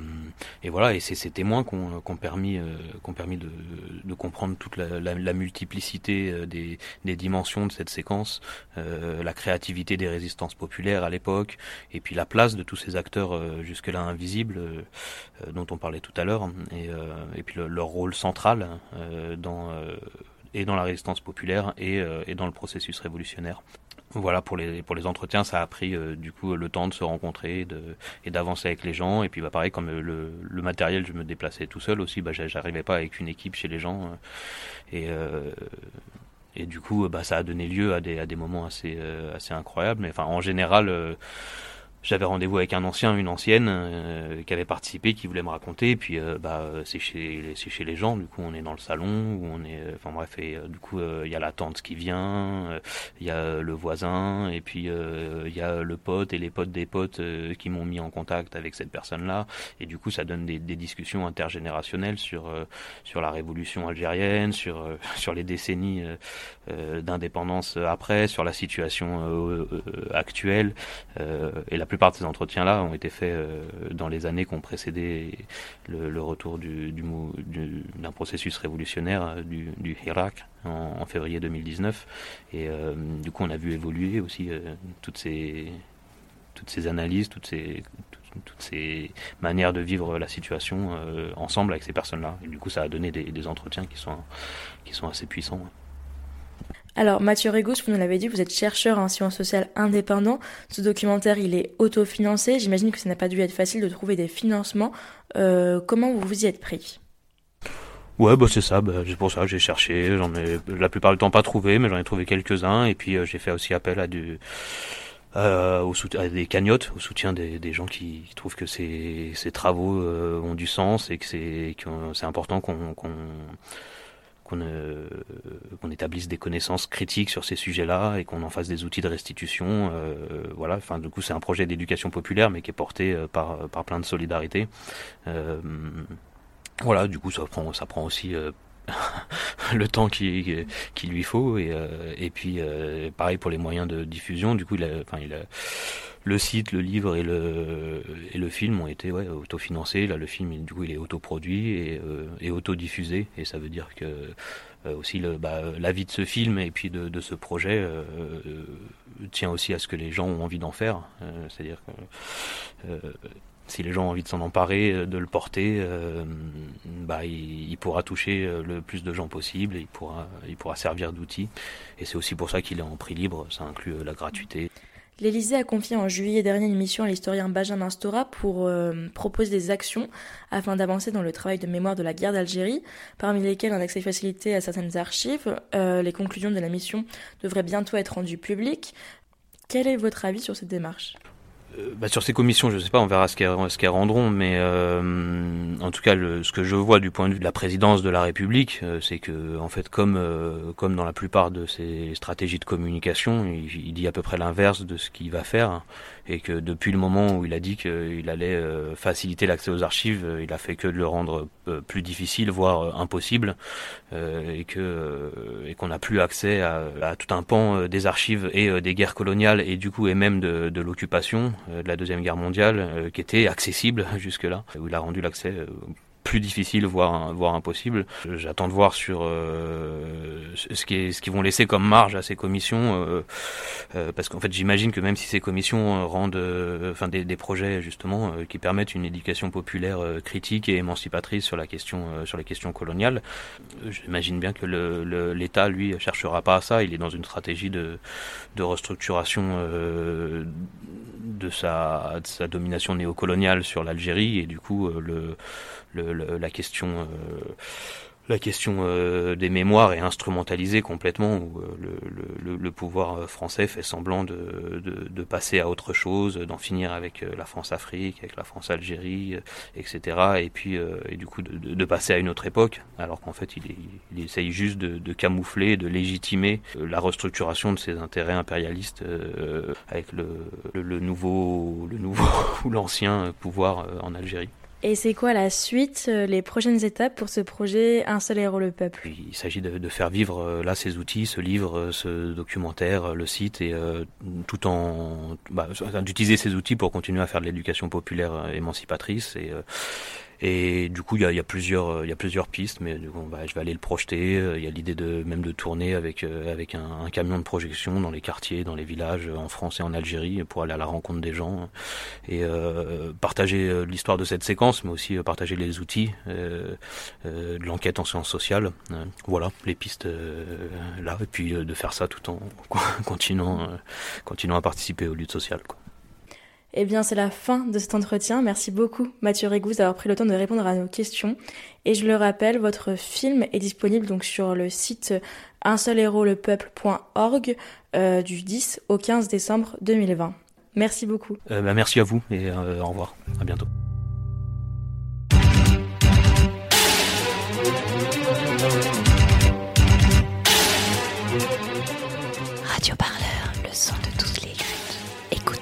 et, 0.63 0.71
voilà, 0.71 0.95
et 0.95 1.01
c'est 1.01 1.15
ces 1.15 1.31
témoins 1.31 1.65
qui 1.65 1.75
ont, 1.75 2.17
permis, 2.17 2.59
euh, 2.59 2.77
permis 3.15 3.37
de, 3.37 4.15
comprendre 4.15 4.57
toute 4.57 4.77
la, 4.77 5.33
multiplicité 5.33 6.31
euh, 6.31 6.47
des, 6.47 7.17
dimensions 7.17 7.67
de 7.67 7.73
cette 7.73 7.91
séquence, 7.91 8.41
euh, 8.79 9.23
la 9.23 9.33
créativité 9.33 9.97
des 9.97 10.09
résistances 10.09 10.55
populaires 10.55 11.05
à 11.05 11.11
l'époque, 11.11 11.59
et 11.93 12.01
puis 12.01 12.15
la 12.15 12.27
place 12.27 12.57
de 12.57 12.63
tous 12.63 12.77
ces 12.77 12.97
acteurs 12.97 13.63
jusque-là 13.63 14.01
invisibles 14.01 14.85
dont 15.53 15.67
on 15.71 15.77
parlait 15.77 16.01
tout 16.01 16.13
à 16.17 16.25
l'heure, 16.25 16.49
et, 17.35 17.43
puis 17.43 17.57
le, 17.57 17.67
leur 17.67 17.87
rôle 17.87 18.15
central 18.15 18.69
dans 19.39 19.71
et 20.55 20.65
dans 20.65 20.77
la 20.77 20.83
résistance 20.83 21.21
populaire 21.21 21.75
et 21.79 22.35
dans 22.35 22.47
le 22.47 22.53
processus 22.53 22.99
révolutionnaire. 23.01 23.63
Voilà 24.15 24.43
pour 24.43 24.57
les 24.59 24.83
pour 24.83 24.95
les 24.95 25.07
entretiens, 25.07 25.43
ça 25.43 25.63
a 25.63 25.67
pris 25.67 25.95
euh, 25.95 26.15
du 26.17 26.33
coup 26.33 26.55
le 26.55 26.69
temps 26.69 26.87
de 26.87 26.93
se 26.93 27.03
rencontrer 27.03 27.65
de, 27.65 27.97
et 28.25 28.31
d'avancer 28.31 28.69
avec 28.69 28.85
les 28.85 28.93
gens. 28.93 29.23
Et 29.23 29.29
puis 29.31 29.41
bah 29.41 29.51
pareil 29.51 29.71
comme 29.71 29.91
le, 29.91 30.33
le 30.43 30.63
matériel, 30.63 31.07
je 31.07 31.13
me 31.13 31.25
déplaçais 31.25 31.67
tout 31.67 31.81
seul 31.81 32.01
aussi. 32.01 32.21
Bah 32.21 32.33
j'arrivais 32.33 32.83
pas 32.83 32.97
avec 32.97 33.21
une 33.21 33.29
équipe 33.29 33.55
chez 33.55 33.69
les 33.69 33.79
gens 33.79 34.05
euh, 34.05 34.09
et 34.93 35.07
euh, 35.09 35.53
et 36.57 36.67
du 36.67 36.81
coup 36.81 37.09
bah 37.09 37.25
ça 37.25 37.39
a 37.39 37.43
donné 37.43 37.67
lieu 37.69 37.95
à 37.95 38.01
des 38.01 38.19
à 38.19 38.27
des 38.27 38.37
moments 38.37 38.67
assez 38.67 38.99
assez 39.35 39.55
incroyables. 39.55 40.03
Mais 40.03 40.11
enfin 40.11 40.25
en 40.25 40.43
général 40.43 41.17
j'avais 42.03 42.25
rendez-vous 42.25 42.59
avec 42.59 42.73
un 42.73 42.83
ancien, 42.83 43.17
une 43.17 43.29
ancienne 43.29 43.67
euh, 43.69 44.43
qui 44.43 44.53
avait 44.53 44.65
participé, 44.65 45.15
qui 45.15 45.29
voulait 45.29 45.43
me 45.43 45.51
raconter. 45.51 45.91
Et 45.91 45.97
puis, 45.97 46.19
euh, 46.19 46.37
bah, 46.37 46.69
c'est 46.85 46.99
chez, 46.99 47.55
chez 47.55 47.85
les 47.85 47.95
gens. 47.95 48.17
Du 48.17 48.27
coup, 48.27 48.43
on 48.43 48.55
est 48.55 48.63
dans 48.63 48.73
le 48.73 48.79
salon, 48.79 49.37
où 49.37 49.47
on 49.47 49.65
est. 49.65 49.81
Euh, 49.81 49.93
enfin 49.95 50.11
bref, 50.11 50.37
et 50.39 50.59
du 50.69 50.79
coup, 50.79 51.01
il 51.01 51.31
y 51.31 51.37
a 51.37 51.39
la 51.39 51.53
tante 51.53 51.81
qui 51.81 51.95
vient, 51.95 52.81
il 53.21 53.27
y 53.27 53.31
a 53.31 53.61
le 53.61 53.73
voisin, 53.73 54.49
et 54.51 54.61
puis 54.61 54.89
il 54.89 55.53
y 55.55 55.61
a 55.61 55.83
le 55.83 55.97
pote 55.97 56.33
et 56.33 56.39
les 56.39 56.51
potes 56.51 56.73
des 56.73 56.87
potes 56.87 57.21
qui 57.59 57.71
m'ont 57.71 57.85
mis 57.85 58.01
en 58.01 58.11
contact 58.11 58.57
avec 58.57 58.75
cette 58.75 58.91
personne-là. 58.91 59.47
Et 59.81 59.87
du 59.87 59.99
coup, 59.99 60.11
ça 60.11 60.25
donne 60.25 60.47
des, 60.47 60.59
des 60.59 60.77
discussions 60.77 61.27
intergénérationnelles 61.27 62.19
sur 62.19 62.51
sur 63.05 63.21
la 63.21 63.31
révolution 63.31 63.89
algérienne, 63.89 64.53
sur 64.53 64.89
sur 65.17 65.35
les 65.35 65.45
décennies 65.45 66.03
d'indépendance 67.03 67.77
après, 67.77 68.27
sur 68.27 68.45
la 68.45 68.53
situation 68.53 69.69
actuelle 70.13 70.75
et 71.19 71.77
la 71.77 71.87
plupart 71.93 72.11
de 72.11 72.17
ces 72.17 72.25
entretiens-là 72.25 72.83
ont 72.85 72.95
été 72.95 73.11
faits 73.11 73.35
euh, 73.35 73.67
dans 73.91 74.09
les 74.09 74.25
années 74.25 74.47
qui 74.47 74.55
ont 74.55 74.63
précédé 74.63 75.37
le, 75.91 76.23
retour 76.23 76.57
du, 76.57 76.91
d'un 77.97 78.13
processus 78.13 78.57
révolutionnaire 78.57 79.23
euh, 79.23 79.43
du, 79.43 79.73
du 79.77 79.95
Hirak 80.07 80.47
en, 80.65 81.05
février 81.05 81.39
2019. 81.39 82.07
Et 82.55 82.69
euh, 82.71 82.95
du 83.23 83.31
coup, 83.31 83.45
on 83.45 83.51
a 83.51 83.59
vu 83.59 83.75
évoluer 83.75 84.21
aussi 84.21 84.49
toutes 85.03 85.19
ces 85.19 85.71
analyses, 86.87 87.29
toutes 87.29 87.53
ces 88.59 89.11
manières 89.43 89.75
de 89.75 89.81
vivre 89.81 90.19
la 90.19 90.29
situation 90.29 90.97
ensemble 91.37 91.75
avec 91.75 91.83
ces 91.83 91.93
personnes-là. 91.93 92.39
Et 92.43 92.49
du 92.49 92.59
coup, 92.59 92.71
ça 92.71 92.81
a 92.83 92.89
donné 92.89 93.11
des, 93.11 93.47
entretiens 93.47 93.85
qui 93.85 93.99
sont 93.99 95.09
assez 95.11 95.27
puissants. 95.27 95.61
Alors 96.95 97.23
Mathieu 97.23 97.51
Régous, 97.51 97.75
vous 97.87 97.93
nous 97.93 97.99
l'avez 97.99 98.19
dit, 98.19 98.29
vous 98.29 98.41
êtes 98.41 98.53
chercheur 98.53 98.99
en 98.99 99.09
sciences 99.09 99.37
sociales 99.37 99.69
indépendant. 99.77 100.39
Ce 100.69 100.83
documentaire, 100.83 101.39
il 101.39 101.55
est 101.55 101.75
autofinancé. 101.79 102.59
J'imagine 102.59 102.91
que 102.91 102.99
ça 102.99 103.09
n'a 103.09 103.17
pas 103.17 103.29
dû 103.29 103.41
être 103.41 103.53
facile 103.53 103.81
de 103.81 103.89
trouver 103.89 104.15
des 104.15 104.29
financements. 104.29 104.93
Euh, 105.37 105.81
comment 105.81 106.13
vous 106.13 106.21
vous 106.21 106.45
y 106.45 106.47
êtes 106.47 106.61
pris? 106.61 107.01
Ouais, 108.19 108.37
bah 108.37 108.47
c'est 108.49 108.61
ça. 108.61 108.83
Bah, 108.83 109.05
c'est 109.07 109.17
pour 109.17 109.33
ça 109.33 109.41
que 109.41 109.47
j'ai 109.47 109.59
cherché. 109.59 110.17
J'en 110.19 110.35
ai 110.35 110.59
la 110.69 110.91
plupart 110.91 111.13
du 111.13 111.19
temps 111.19 111.31
pas 111.31 111.43
trouvé, 111.43 111.79
mais 111.79 111.89
j'en 111.89 111.97
ai 111.97 112.05
trouvé 112.05 112.27
quelques-uns. 112.27 112.85
Et 112.85 112.95
puis 112.95 113.17
euh, 113.17 113.25
j'ai 113.25 113.39
fait 113.39 113.53
aussi 113.53 113.73
appel 113.73 113.99
euh, 113.99 114.39
à 115.35 116.29
des 116.29 116.47
cagnottes, 116.47 116.93
au 116.95 116.99
soutien 116.99 117.33
des, 117.33 117.73
gens 117.73 117.87
qui, 117.87 118.25
trouvent 118.37 118.55
que 118.55 118.67
ces, 118.67 119.33
travaux 119.55 120.03
ont 120.03 120.55
du 120.55 120.67
sens 120.67 121.11
et 121.11 121.17
que 121.17 121.25
c'est 121.25 122.27
important 122.27 122.61
qu'on 122.61 122.95
qu'on 124.53 124.61
euh, 124.63 125.09
qu'on 125.81 125.91
établisse 125.91 126.29
des 126.29 126.37
connaissances 126.37 126.87
critiques 126.87 127.31
sur 127.31 127.45
ces 127.45 127.57
sujets-là 127.57 128.19
et 128.19 128.25
qu'on 128.25 128.43
en 128.43 128.51
fasse 128.51 128.69
des 128.69 128.85
outils 128.85 129.01
de 129.01 129.09
restitution. 129.09 129.91
Euh, 129.93 130.45
voilà, 130.55 130.77
enfin 130.77 130.99
du 130.99 131.09
coup 131.09 131.23
c'est 131.23 131.33
un 131.33 131.41
projet 131.41 131.67
d'éducation 131.67 132.11
populaire 132.11 132.51
mais 132.51 132.63
qui 132.63 132.71
est 132.71 132.75
porté 132.75 133.13
euh, 133.13 133.27
par 133.27 133.69
par 133.71 133.85
plein 133.85 133.99
de 133.99 134.05
solidarité. 134.05 134.69
voilà, 136.83 137.09
du 137.09 137.19
coup 137.19 137.31
ça 137.31 137.45
prend 137.47 137.73
ça 137.73 137.87
prend 137.87 138.05
aussi 138.05 138.35
le 139.75 139.89
temps 139.89 140.09
qu'il 140.09 140.67
qui 140.95 141.07
lui 141.07 141.23
faut 141.23 141.59
et, 141.59 141.73
et 142.17 142.31
puis 142.31 142.61
pareil 143.17 143.39
pour 143.39 143.51
les 143.51 143.59
moyens 143.59 143.87
de 143.89 144.05
diffusion 144.05 144.55
du 144.55 144.67
coup 144.67 144.75
il 144.75 144.85
a, 144.85 145.01
enfin 145.01 145.19
il 145.23 145.33
a, 145.33 145.43
le 146.25 146.39
site, 146.39 146.73
le 146.73 146.81
livre 146.81 147.17
et 147.17 147.23
le, 147.23 148.03
et 148.33 148.39
le 148.39 148.49
film 148.49 148.81
ont 148.81 148.87
été 148.87 149.11
ouais, 149.11 149.29
autofinancés. 149.29 150.07
Là, 150.07 150.17
le 150.17 150.27
film, 150.27 150.65
du 150.65 150.73
coup, 150.73 150.85
il 150.85 150.93
est 150.93 150.97
autoproduit 150.97 151.71
et, 151.71 152.01
euh, 152.05 152.29
et 152.41 152.51
autodiffusé. 152.51 153.27
Et 153.37 153.45
ça 153.45 153.59
veut 153.59 153.69
dire 153.69 153.89
que 153.97 154.31
euh, 154.87 154.97
aussi 154.97 155.21
bah, 155.21 155.63
la 155.79 155.93
vie 155.93 156.05
de 156.05 156.11
ce 156.11 156.25
film 156.25 156.59
et 156.59 156.71
puis 156.71 156.91
de, 156.91 157.09
de 157.09 157.21
ce 157.21 157.35
projet 157.35 157.79
euh, 157.79 158.05
tient 159.31 159.51
aussi 159.51 159.75
à 159.75 159.79
ce 159.79 159.89
que 159.89 159.97
les 159.97 160.13
gens 160.13 160.27
ont 160.27 160.43
envie 160.43 160.59
d'en 160.59 160.73
faire. 160.73 161.03
C'est-à-dire 161.49 161.83
que 161.87 163.13
si 163.69 163.83
les 163.83 163.93
gens 163.93 164.07
ont 164.07 164.11
envie 164.11 164.25
de 164.25 164.29
s'en 164.29 164.41
emparer, 164.41 165.07
de 165.07 165.19
le 165.19 165.27
porter, 165.27 165.83
bah, 166.85 167.25
il, 167.25 167.71
il, 167.71 167.77
pourra 167.79 168.03
toucher 168.03 168.45
le 168.65 168.81
plus 168.83 169.03
de 169.03 169.13
gens 169.13 169.29
possible 169.29 169.77
il 169.77 169.87
pourra, 169.87 170.29
il 170.49 170.57
pourra 170.57 170.77
servir 170.77 171.13
d'outil. 171.13 171.49
Et 171.99 172.05
c'est 172.05 172.17
aussi 172.17 172.35
pour 172.35 172.51
ça 172.51 172.61
qu'il 172.61 172.81
est 172.81 172.83
en 172.83 172.97
prix 172.97 173.15
libre, 173.15 173.47
ça 173.51 173.65
inclut 173.65 174.03
la 174.05 174.15
gratuité. 174.15 174.71
L'Élysée 175.21 175.57
a 175.57 175.63
confié 175.63 175.95
en 175.97 176.09
juillet 176.09 176.43
dernier 176.43 176.67
une 176.67 176.77
mission 176.77 177.05
à 177.05 177.09
l'historien 177.09 177.49
Benjamin 177.49 177.91
Stora 177.91 178.25
pour 178.25 178.67
euh, 178.67 179.09
proposer 179.15 179.51
des 179.51 179.71
actions 179.71 180.09
afin 180.51 180.75
d'avancer 180.75 181.13
dans 181.13 181.23
le 181.23 181.33
travail 181.33 181.59
de 181.59 181.67
mémoire 181.67 181.95
de 181.95 182.03
la 182.03 182.15
guerre 182.15 182.33
d'Algérie, 182.33 182.83
parmi 183.19 183.41
lesquelles 183.43 183.73
un 183.73 183.81
accès 183.81 184.01
facilité 184.01 184.55
à 184.55 184.61
certaines 184.61 184.97
archives. 184.97 185.61
Euh, 185.75 186.03
les 186.03 186.13
conclusions 186.13 186.51
de 186.51 186.59
la 186.59 186.69
mission 186.69 187.05
devraient 187.43 187.63
bientôt 187.63 187.97
être 187.97 188.15
rendues 188.15 188.39
publiques. 188.39 188.95
Quel 189.69 189.87
est 189.87 189.97
votre 189.97 190.25
avis 190.25 190.41
sur 190.41 190.57
cette 190.57 190.69
démarche? 190.69 191.15
Bah 191.97 192.09
sur 192.09 192.23
ces 192.23 192.33
commissions, 192.33 192.71
je 192.71 192.77
ne 192.77 192.81
sais 192.81 192.91
pas, 192.91 193.01
on 193.01 193.07
verra 193.07 193.29
ce 193.29 193.37
qu'elles 193.37 193.89
rendront, 193.89 194.31
mais 194.31 194.57
euh, 194.57 195.77
en 195.81 195.91
tout 195.91 196.03
cas, 196.03 196.15
le, 196.15 196.43
ce 196.43 196.53
que 196.53 196.65
je 196.65 196.77
vois 196.77 197.01
du 197.01 197.11
point 197.11 197.29
de 197.29 197.35
vue 197.35 197.39
de 197.39 197.45
la 197.45 197.53
présidence 197.53 198.03
de 198.03 198.11
la 198.11 198.23
République, 198.23 198.81
euh, 198.83 199.01
c'est 199.01 199.19
que, 199.19 199.59
en 199.59 199.69
fait, 199.69 199.89
comme 199.89 200.19
comme 200.77 200.97
dans 200.97 201.05
la 201.05 201.13
plupart 201.13 201.51
de 201.51 201.67
ses 201.67 202.15
stratégies 202.15 202.59
de 202.59 202.65
communication, 202.65 203.47
il 203.47 203.93
dit 203.93 204.07
à 204.07 204.13
peu 204.13 204.23
près 204.23 204.37
l'inverse 204.37 204.83
de 204.83 204.97
ce 204.97 205.11
qu'il 205.11 205.31
va 205.31 205.45
faire, 205.45 205.83
et 206.29 206.41
que 206.41 206.53
depuis 206.53 206.93
le 206.93 206.99
moment 206.99 207.37
où 207.37 207.45
il 207.45 207.53
a 207.55 207.61
dit 207.61 207.77
qu'il 207.77 208.29
allait 208.29 208.61
faciliter 208.95 209.47
l'accès 209.47 209.71
aux 209.71 209.83
archives, 209.83 210.39
il 210.43 210.53
a 210.53 210.59
fait 210.59 210.77
que 210.77 210.87
de 210.87 210.97
le 210.97 211.07
rendre 211.07 211.49
plus 211.87 212.03
difficile, 212.03 212.51
voire 212.51 213.01
impossible, 213.01 213.57
et 214.13 214.65
que 214.65 215.33
et 215.67 215.75
qu'on 215.75 215.89
n'a 215.89 215.99
plus 215.99 216.21
accès 216.21 216.61
à, 216.63 217.17
tout 217.19 217.35
un 217.35 217.43
pan 217.43 217.89
des 217.89 218.07
archives 218.07 218.51
et 218.53 218.81
des 218.81 218.95
guerres 218.95 219.15
coloniales, 219.15 219.61
et 219.61 219.77
du 219.77 219.91
coup 219.91 220.09
et 220.09 220.15
même 220.15 220.41
de, 220.41 220.69
de 220.69 220.81
l'occupation 220.81 221.53
euh, 221.71 221.83
de 221.83 221.89
la 221.89 221.97
Deuxième 221.97 222.21
Guerre 222.23 222.37
mondiale 222.37 222.79
euh, 222.79 223.11
qui 223.11 223.21
était 223.21 223.47
accessible 223.47 224.07
jusque-là, 224.17 224.65
où 224.79 224.89
il 224.89 224.95
a 224.95 224.99
rendu 224.99 225.21
l'accès 225.21 225.51
euh, 225.51 225.67
plus 226.33 226.41
difficile, 226.41 226.87
voire, 226.87 227.55
impossible. 227.55 228.07
J'attends 228.37 228.67
de 228.67 228.73
voir 228.73 228.95
sur 228.95 229.21
ce 229.21 230.87
qui 230.87 231.13
ce 231.13 231.21
qu'ils 231.21 231.31
vont 231.31 231.43
laisser 231.43 231.67
comme 231.67 231.87
marge 231.87 232.15
à 232.15 232.23
ces 232.23 232.37
commissions, 232.37 233.23
parce 234.17 234.31
qu'en 234.31 234.41
fait 234.41 234.51
j'imagine 234.51 234.93
que 234.93 235.01
même 235.03 235.15
si 235.15 235.27
ces 235.27 235.41
commissions 235.41 236.09
rendent, 236.09 236.43
enfin 236.91 237.09
des, 237.09 237.37
projets 237.37 237.83
justement 237.83 238.33
qui 238.49 238.57
permettent 238.57 238.95
une 238.95 239.05
éducation 239.05 239.51
populaire 239.51 239.99
critique 240.25 240.71
et 240.71 240.77
émancipatrice 240.77 241.45
sur 241.45 241.59
la 241.59 241.67
question, 241.67 242.25
sur 242.25 242.39
les 242.39 242.45
questions 242.45 242.73
coloniales, 242.73 243.21
j'imagine 243.91 244.41
bien 244.41 244.55
que 244.55 244.65
l'État 245.35 245.69
le, 245.69 245.75
lui 245.75 245.95
cherchera 245.99 246.41
pas 246.41 246.57
à 246.57 246.61
ça. 246.63 246.83
Il 246.83 246.95
est 246.95 246.99
dans 246.99 247.11
une 247.11 247.27
stratégie 247.27 247.69
de, 247.69 247.99
de 248.57 248.63
restructuration 248.63 249.43
euh, 249.53 250.45
de, 251.25 251.51
sa, 251.51 252.21
de 252.21 252.27
sa 252.27 252.49
domination 252.49 252.95
néocoloniale 252.95 253.65
sur 253.65 253.85
l'Algérie 253.85 254.39
et 254.39 254.47
du 254.47 254.59
coup 254.59 254.89
euh, 254.89 255.37
la 255.95 256.51
question 256.51 257.07
euh, 257.09 258.39
euh, 258.69 259.35
des 259.35 259.51
mémoires 259.51 259.93
est 259.93 259.99
instrumentalisée 259.99 260.83
complètement, 260.83 261.37
où 261.37 261.61
euh, 261.61 262.59
le, 262.61 262.71
pouvoir 262.71 263.29
français 263.29 263.67
fait 263.67 263.83
semblant 263.83 264.25
de, 264.25 265.25
passer 265.29 265.61
à 265.61 265.69
autre 265.69 265.93
chose, 265.93 266.37
d'en 266.37 266.59
finir 266.59 266.93
avec 266.93 267.25
la 267.37 267.45
France-Afrique, 267.45 268.19
avec 268.21 268.37
la 268.37 268.45
France-Algérie, 268.45 269.37
etc. 269.77 270.17
Et 270.41 270.51
puis, 270.51 270.77
et 271.09 271.17
du 271.17 271.27
coup, 271.27 271.43
de, 271.43 271.85
passer 271.85 272.13
à 272.13 272.19
une 272.19 272.29
autre 272.29 272.47
époque, 272.47 272.83
alors 272.99 273.21
qu'en 273.21 273.33
fait, 273.33 273.57
il, 273.57 274.25
essaye 274.25 274.53
juste 274.53 274.79
de, 274.79 275.13
camoufler, 275.13 275.77
de 275.77 275.87
légitimer 275.87 276.61
la 276.75 276.99
restructuration 276.99 277.73
de 277.73 277.79
ses 277.79 277.99
intérêts 277.99 278.33
impérialistes 278.33 279.05
avec 279.89 280.07
le 280.13 281.01
nouveau 281.01 281.89
ou 282.65 282.71
l'ancien 282.71 283.33
pouvoir 283.41 283.87
en 284.03 284.15
Algérie. 284.15 284.49
Et 284.85 284.97
c'est 284.97 285.15
quoi 285.15 285.33
la 285.33 285.49
suite, 285.49 286.07
euh, 286.09 286.27
les 286.27 286.43
prochaines 286.43 286.85
étapes 286.85 287.15
pour 287.15 287.29
ce 287.29 287.41
projet 287.41 288.05
Un 288.07 288.19
seul 288.19 288.39
héros 288.39 288.59
le 288.59 288.73
peuple? 288.73 289.09
Il 289.29 289.35
s'agit 289.35 289.61
de, 289.61 289.79
de, 289.79 289.89
faire 289.89 290.11
vivre 290.11 290.41
euh, 290.41 290.63
là 290.65 290.75
ces 290.75 290.99
outils, 290.99 291.27
ce 291.27 291.41
livre, 291.41 291.79
euh, 291.79 291.93
ce 291.93 292.33
documentaire, 292.33 293.15
le 293.15 293.27
site, 293.27 293.61
et 293.61 293.73
tout 294.49 294.67
en 294.67 295.37
bah, 295.51 295.69
d'utiliser 296.03 296.37
ces 296.37 296.55
outils 296.55 296.75
pour 296.75 296.91
continuer 296.91 297.21
à 297.21 297.29
faire 297.29 297.41
de 297.41 297.47
l'éducation 297.47 297.89
populaire 297.89 298.49
émancipatrice 298.53 299.37
et 299.37 299.53
et 300.43 300.89
du 300.89 301.03
coup, 301.03 301.17
il 301.17 301.23
y 301.23 301.25
a, 301.25 301.33
y 301.33 301.39
a, 301.39 301.45
plusieurs, 301.45 302.05
il 302.05 302.09
y 302.09 302.13
a 302.13 302.17
plusieurs 302.17 302.49
pistes, 302.49 302.81
mais 302.81 302.99
on 303.15 303.29
va, 303.29 303.47
je 303.47 303.55
vais 303.55 303.61
aller 303.61 303.73
le 303.73 303.79
projeter. 303.79 304.35
Il 304.57 304.63
y 304.63 304.67
a 304.67 304.71
l'idée 304.71 304.95
de 304.95 305.23
même 305.25 305.43
de 305.43 305.53
tourner 305.53 305.95
avec 305.95 306.25
avec 306.25 306.75
un, 306.75 307.05
un, 307.05 307.11
camion 307.11 307.39
de 307.39 307.43
projection 307.43 308.01
dans 308.01 308.11
les 308.11 308.21
quartiers, 308.21 308.65
dans 308.65 308.75
les 308.75 308.85
villages, 308.85 309.29
en 309.29 309.49
France 309.49 309.81
et 309.81 309.83
en 309.83 309.95
Algérie, 309.95 310.45
pour 310.45 310.63
aller 310.63 310.73
à 310.73 310.77
la 310.77 310.85
rencontre 310.85 311.21
des 311.21 311.33
gens 311.33 311.69
et 312.29 312.45
euh, 312.45 313.13
partager 313.21 313.85
l'histoire 313.87 314.19
de 314.19 314.25
cette 314.25 314.45
séquence, 314.45 314.85
mais 314.85 314.91
aussi 314.91 315.17
partager 315.23 315.57
les 315.57 315.81
outils 315.81 316.11
euh, 316.29 316.75
euh, 317.27 317.59
de 317.59 317.65
l'enquête 317.65 317.99
en 317.99 318.05
sciences 318.05 318.29
sociales. 318.29 318.71
voilà, 319.27 319.51
les 319.65 319.75
pistes 319.75 320.07
là, 321.03 321.19
et 321.21 321.27
puis 321.27 321.53
de 321.53 321.75
faire 321.75 321.93
ça 321.93 322.09
tout 322.09 322.31
en 322.31 322.39
continuant, 323.05 323.69
continuant 324.25 324.57
à 324.57 324.63
participer 324.63 325.09
aux 325.09 325.15
luttes 325.15 325.33
sociales. 325.33 325.63
Quoi. 325.67 325.82
Eh 326.75 326.85
bien, 326.85 327.03
c'est 327.03 327.15
la 327.15 327.31
fin 327.31 327.67
de 327.67 327.79
cet 327.79 327.95
entretien. 327.95 328.41
Merci 328.41 328.71
beaucoup, 328.71 329.09
Mathieu 329.21 329.49
Régouze, 329.49 329.77
d'avoir 329.77 329.95
pris 329.95 330.09
le 330.09 330.15
temps 330.15 330.25
de 330.25 330.35
répondre 330.35 330.67
à 330.67 330.75
nos 330.75 330.89
questions. 330.89 331.37
Et 331.85 331.95
je 331.95 332.07
le 332.07 332.17
rappelle, 332.17 332.59
votre 332.59 332.95
film 332.95 333.45
est 333.53 333.59
disponible 333.59 334.07
donc 334.07 334.25
sur 334.25 334.55
le 334.55 334.71
site 334.71 335.13
un 335.65 335.77
seul 335.77 335.99
héros 335.99 336.25
le 336.25 336.37
peuple.org 336.37 337.57
euh, 337.95 338.23
du 338.23 338.43
10 338.43 338.81
au 338.89 338.99
15 338.99 339.29
décembre 339.29 339.77
2020. 339.81 340.35
Merci 340.75 341.07
beaucoup. 341.07 341.37
Euh, 341.51 341.61
bah, 341.61 341.75
merci 341.75 342.01
à 342.01 342.05
vous 342.05 342.23
et 342.31 342.51
euh, 342.51 342.81
au 342.83 342.87
revoir. 342.87 343.15
À 343.41 343.45
bientôt. 343.45 343.67